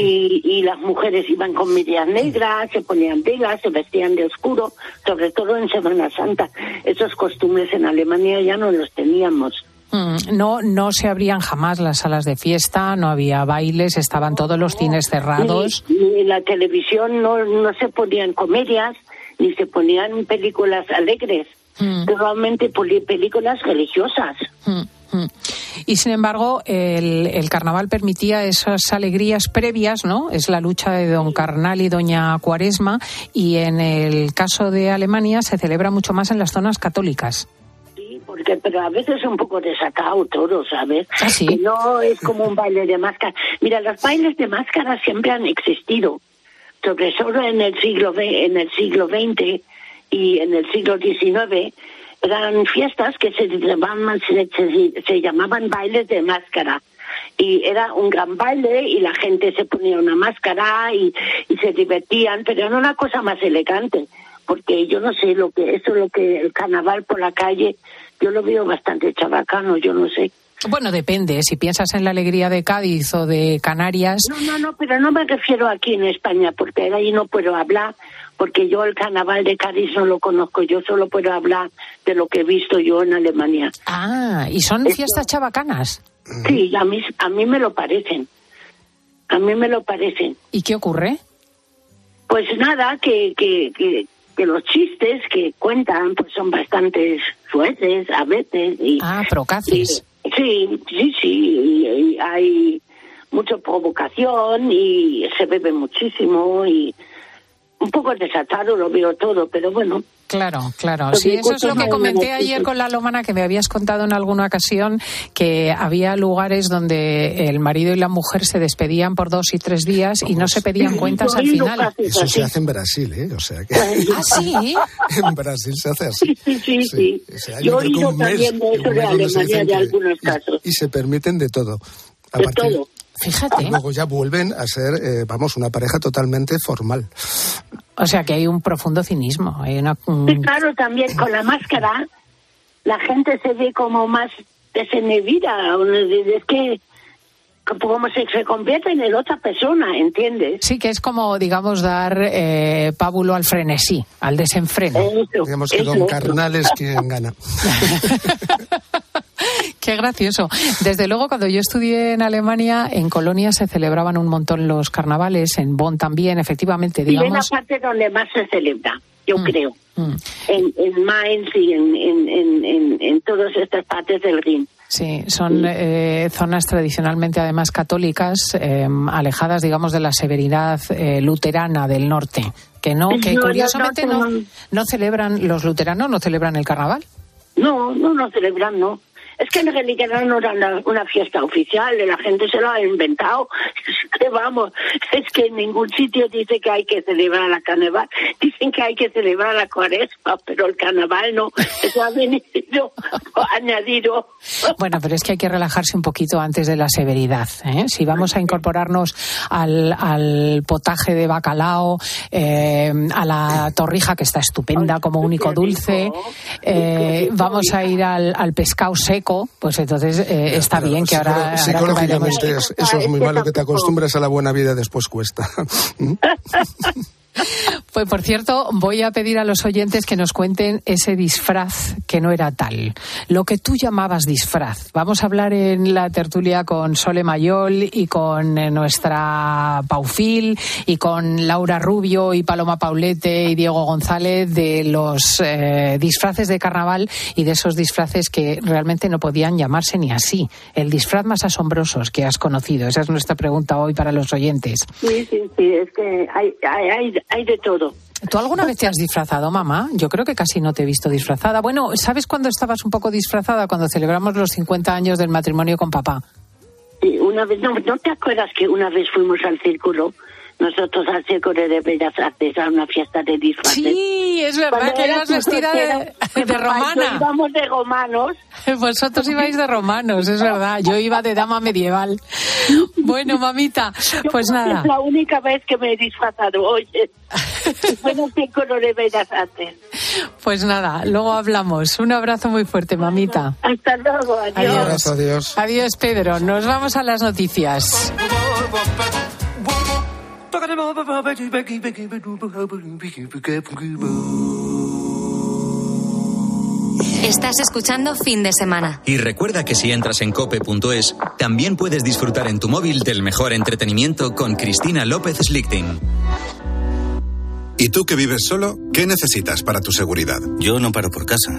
[0.00, 4.72] y, y, las mujeres iban con medias negras, se ponían velas, se vestían de oscuro,
[5.06, 6.50] sobre todo en Semana Santa.
[6.84, 9.64] Esos costumbres en Alemania ya no los teníamos.
[9.92, 14.58] Mm, no, no se abrían jamás las salas de fiesta, no había bailes, estaban todos
[14.58, 15.84] los cines cerrados.
[15.88, 18.96] Ni, en la televisión no, no se ponían comedias,
[19.38, 21.48] ni se ponían películas alegres,
[21.78, 22.06] mm.
[22.06, 24.36] realmente películas religiosas.
[24.66, 24.82] Mm,
[25.86, 30.30] y sin embargo, el, el, carnaval permitía esas alegrías previas, ¿no?
[30.30, 33.00] Es la lucha de don Carnal y doña Cuaresma,
[33.32, 37.48] y en el caso de Alemania se celebra mucho más en las zonas católicas
[38.30, 41.08] porque pero a veces es un poco desatado todo, ¿sabes?
[41.20, 43.34] ¿Ah, que no es como un baile de máscara.
[43.60, 46.20] Mira, los bailes de máscara siempre han existido,
[46.84, 49.62] sobre todo en el siglo en el siglo XX
[50.10, 51.72] y en el siglo XIX
[52.22, 56.82] eran fiestas que se llamaban, se, llamaban bailes de máscara
[57.38, 61.14] y era un gran baile y la gente se ponía una máscara y,
[61.48, 64.06] y se divertían, pero era una cosa más elegante,
[64.46, 67.76] porque yo no sé lo que eso lo que el carnaval por la calle
[68.20, 70.30] yo lo veo bastante chabacano, yo no sé.
[70.68, 71.42] Bueno, depende.
[71.42, 74.24] Si piensas en la alegría de Cádiz o de Canarias.
[74.28, 77.94] No, no, no, pero no me refiero aquí en España, porque ahí no puedo hablar,
[78.40, 80.62] porque yo el carnaval de Cádiz no lo conozco.
[80.62, 81.70] Yo solo puedo hablar
[82.06, 83.70] de lo que he visto yo en Alemania.
[83.84, 86.02] Ah, ¿y son fiestas chabacanas?
[86.48, 88.28] Sí, a mí, a mí me lo parecen.
[89.28, 90.38] A mí me lo parecen.
[90.52, 91.18] ¿Y qué ocurre?
[92.28, 97.18] Pues nada, que, que, que que los chistes que cuentan pues son bastante
[97.52, 98.80] sueces a veces.
[98.80, 100.02] Y, ah, procaces.
[100.34, 101.28] sí, sí, sí.
[101.28, 102.80] Y, hay
[103.32, 106.94] mucha provocación y se bebe muchísimo y
[107.80, 111.12] un poco desatado lo veo todo, pero bueno, Claro, claro.
[111.16, 114.12] Sí, eso es lo que comenté ayer con la Lomana, que me habías contado en
[114.12, 115.00] alguna ocasión,
[115.34, 119.80] que había lugares donde el marido y la mujer se despedían por dos y tres
[119.80, 121.92] días y no se pedían cuentas al final.
[121.98, 123.28] Eso se hace en Brasil, ¿eh?
[123.34, 123.74] O sea que...
[123.74, 124.76] ¿Ah, sí?
[125.20, 126.38] en Brasil se hace así.
[126.44, 127.24] Sí, sí, sí.
[127.64, 130.60] Yo he oído también de eso de Alemania de algunos casos.
[130.62, 131.76] Y se permiten de todo.
[132.32, 132.88] de todo.
[133.20, 133.64] Fíjate.
[133.70, 137.06] luego ya vuelven a ser, eh, vamos, una pareja totalmente formal.
[137.96, 139.56] O sea que hay un profundo cinismo.
[139.60, 139.94] Hay una...
[139.94, 142.06] Sí, claro, también con la máscara
[142.84, 144.30] la gente se ve como más
[144.72, 145.52] desenevida.
[146.34, 146.80] Es que
[147.78, 150.60] como se, se convierte en otra persona, ¿entiendes?
[150.62, 154.98] Sí, que es como, digamos, dar eh, pábulo al frenesí, al desenfreno.
[155.32, 157.32] digamos que Don Carnal es quien gana.
[159.80, 160.48] Qué gracioso.
[160.84, 165.56] Desde luego, cuando yo estudié en Alemania, en Colonia se celebraban un montón los carnavales,
[165.56, 167.24] en Bonn también, efectivamente, digamos.
[167.24, 169.70] Y en la parte donde más se celebra, yo mm, creo.
[169.96, 170.12] Mm.
[170.48, 174.68] En, en, Mainz y en, en, en, todas estas partes del Rin.
[174.88, 181.88] Sí, son eh, zonas tradicionalmente además católicas, eh, alejadas, digamos, de la severidad eh, luterana
[181.88, 182.42] del norte,
[182.82, 184.26] que no, que curiosamente no,
[184.72, 187.04] no celebran los luteranos, no celebran el carnaval.
[187.56, 189.00] No, no, no celebran, no.
[189.40, 190.52] Es que en realidad no era
[190.84, 193.48] una, fiesta oficial, la gente se lo ha inventado.
[194.18, 194.70] que vamos,
[195.12, 198.06] es que en ningún sitio dice que hay que celebrar la carnaval.
[198.38, 201.48] Dicen que hay que celebrar la cuaresma, pero el carnaval no.
[201.82, 202.92] Eso ha venido
[203.56, 204.28] añadido.
[204.78, 207.48] Bueno, pero es que hay que relajarse un poquito antes de la severidad.
[207.64, 207.86] ¿eh?
[207.88, 209.14] Si vamos a incorporarnos
[209.48, 211.98] al, potaje de bacalao,
[212.30, 216.12] eh, a la torrija, que está estupenda como único dulce,
[216.60, 221.56] eh, vamos a ir al, al pescado seco pues entonces eh, está bien que ahora.
[221.56, 225.48] Psicológicamente eso es muy malo que te acostumbres a la buena vida después cuesta.
[227.92, 232.20] Pues por cierto, voy a pedir a los oyentes que nos cuenten ese disfraz que
[232.20, 232.94] no era tal,
[233.28, 234.90] lo que tú llamabas disfraz.
[234.92, 240.96] Vamos a hablar en la tertulia con Sole Mayol y con eh, nuestra Paufil y
[240.96, 247.08] con Laura Rubio y Paloma Paulete y Diego González de los eh, disfraces de carnaval
[247.34, 250.48] y de esos disfraces que realmente no podían llamarse ni así.
[250.74, 252.88] El disfraz más asombroso que has conocido.
[252.88, 254.86] Esa es nuestra pregunta hoy para los oyentes.
[255.00, 257.94] Sí, sí, sí, es que hay, hay, hay de todo.
[258.28, 259.88] ¿Tú alguna vez te has disfrazado, mamá?
[259.94, 261.62] Yo creo que casi no te he visto disfrazada.
[261.62, 263.66] Bueno, ¿sabes cuándo estabas un poco disfrazada?
[263.66, 266.22] Cuando celebramos los 50 años del matrimonio con papá.
[267.20, 270.12] Una vez, no, ¿no te acuerdas que una vez fuimos al círculo?
[270.60, 273.82] Nosotros al Círculo de Bellas Artes a una fiesta de disfraces.
[273.82, 276.12] Sí, es verdad Cuando que era ibas tu vestida de,
[276.46, 277.16] yo romana.
[277.16, 278.36] Íbamos de romanos.
[278.78, 280.80] Vosotros ibais de romanos, es verdad.
[280.82, 282.20] Yo iba de dama medieval.
[282.98, 283.92] Bueno, mamita,
[284.30, 284.80] pues nada.
[284.80, 287.10] Es la única vez que me he disfrazado, oye.
[288.04, 289.74] En el Círculo de Bellas Artes.
[290.42, 291.98] Pues nada, luego hablamos.
[291.98, 293.54] Un abrazo muy fuerte, mamita.
[293.62, 294.56] Hasta luego, adiós.
[294.56, 295.06] Adiós.
[295.06, 295.58] adiós.
[295.58, 296.38] Adiós, Pedro.
[296.38, 298.12] Nos vamos a las noticias.
[307.24, 309.02] Estás escuchando fin de semana.
[309.04, 313.52] Y recuerda que si entras en cope.es, también puedes disfrutar en tu móvil del mejor
[313.52, 315.98] entretenimiento con Cristina López Slichting.
[317.78, 318.78] ¿Y tú que vives solo?
[318.92, 320.38] ¿Qué necesitas para tu seguridad?
[320.58, 321.58] Yo no paro por casa,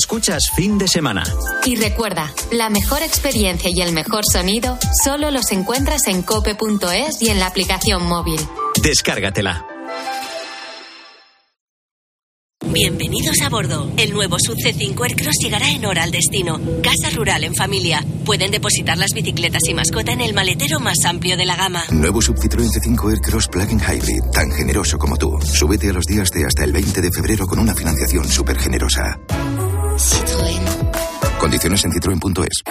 [0.00, 1.22] Escuchas fin de semana.
[1.66, 7.28] Y recuerda, la mejor experiencia y el mejor sonido solo los encuentras en cope.es y
[7.28, 8.40] en la aplicación móvil.
[8.82, 9.66] Descárgatela.
[12.72, 13.92] Bienvenidos a bordo.
[13.98, 16.58] El nuevo Sub C5 Aircross llegará en hora al destino.
[16.82, 18.02] Casa rural en familia.
[18.24, 21.84] Pueden depositar las bicicletas y mascota en el maletero más amplio de la gama.
[21.90, 25.38] Nuevo Sub Citroën C5 Aircross Plug-in Hybrid, tan generoso como tú.
[25.42, 29.18] Súbete a los días de hasta el 20 de febrero con una financiación súper generosa.
[31.40, 32.62] Condiciones en citroen.es.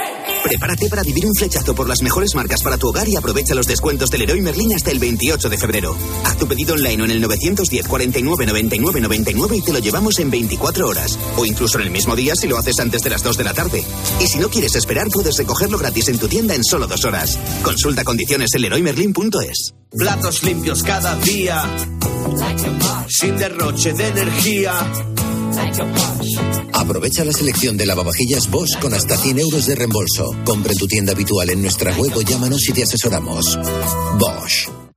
[0.43, 3.65] Prepárate para vivir un flechazo por las mejores marcas para tu hogar y aprovecha los
[3.65, 5.97] descuentos del Leroy Merlin hasta el 28 de febrero.
[6.23, 10.19] Haz tu pedido online o en el 910 49 99 99 y te lo llevamos
[10.19, 11.17] en 24 horas.
[11.35, 13.53] O incluso en el mismo día si lo haces antes de las 2 de la
[13.53, 13.83] tarde.
[14.21, 17.37] Y si no quieres esperar, puedes recogerlo gratis en tu tienda en solo dos horas.
[17.63, 19.73] Consulta condiciones en leroymerlin.es.
[19.91, 21.63] Platos limpios cada día.
[23.07, 24.73] Sin derroche de energía.
[26.73, 30.35] Aprovecha la selección de lavavajillas Bosch con hasta 100 euros de reembolso.
[30.45, 33.57] Compra en tu tienda habitual en nuestra web o llámanos y te asesoramos.
[34.17, 34.78] Bosch.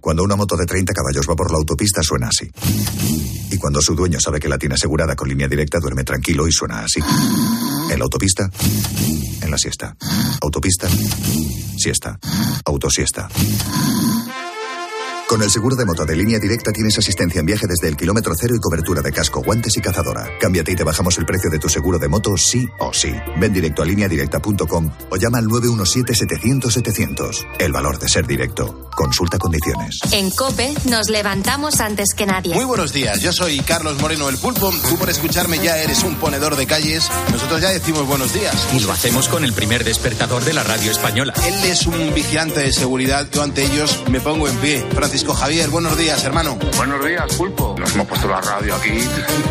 [0.00, 2.50] Cuando una moto de 30 caballos va por la autopista suena así.
[3.50, 6.52] Y cuando su dueño sabe que la tiene asegurada con línea directa duerme tranquilo y
[6.52, 7.00] suena así.
[7.90, 8.50] En la autopista,
[9.40, 9.96] en la siesta.
[10.40, 10.88] Autopista,
[11.76, 12.18] siesta.
[12.64, 13.28] Autosiesta.
[15.28, 18.32] Con el seguro de moto de línea directa tienes asistencia en viaje desde el kilómetro
[18.38, 20.30] cero y cobertura de casco, guantes y cazadora.
[20.40, 23.12] Cámbiate y te bajamos el precio de tu seguro de moto sí o sí.
[23.40, 27.44] Ven directo a lineadirecta.com o llama al 917-700-700.
[27.58, 28.88] El valor de ser directo.
[28.94, 29.98] Consulta condiciones.
[30.12, 32.54] En Cope nos levantamos antes que nadie.
[32.54, 34.70] Muy buenos días, yo soy Carlos Moreno el Pulpo.
[34.88, 37.10] Tú por escucharme ya eres un ponedor de calles.
[37.32, 38.54] Nosotros ya decimos buenos días.
[38.72, 41.34] Y lo hacemos con el primer despertador de la radio española.
[41.44, 43.28] Él es un vigilante de seguridad.
[43.32, 44.86] Yo ante ellos me pongo en pie.
[44.94, 46.58] Francisco Javier, buenos días, hermano.
[46.76, 47.74] Buenos días, Pulpo.
[47.78, 48.98] Nos hemos puesto la radio aquí,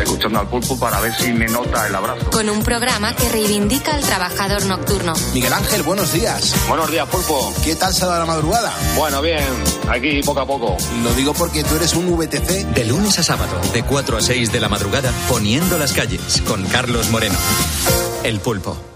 [0.00, 2.30] escuchando al Pulpo para ver si me nota el abrazo.
[2.30, 5.14] Con un programa que reivindica al trabajador nocturno.
[5.34, 6.54] Miguel Ángel, buenos días.
[6.68, 7.52] Buenos días, Pulpo.
[7.64, 8.72] ¿Qué tal se da la madrugada?
[8.96, 9.44] Bueno, bien,
[9.88, 10.76] aquí poco a poco.
[11.02, 12.66] Lo digo porque tú eres un VTC.
[12.74, 16.64] De lunes a sábado, de 4 a 6 de la madrugada, poniendo las calles, con
[16.66, 17.38] Carlos Moreno.
[18.22, 18.95] El pulpo.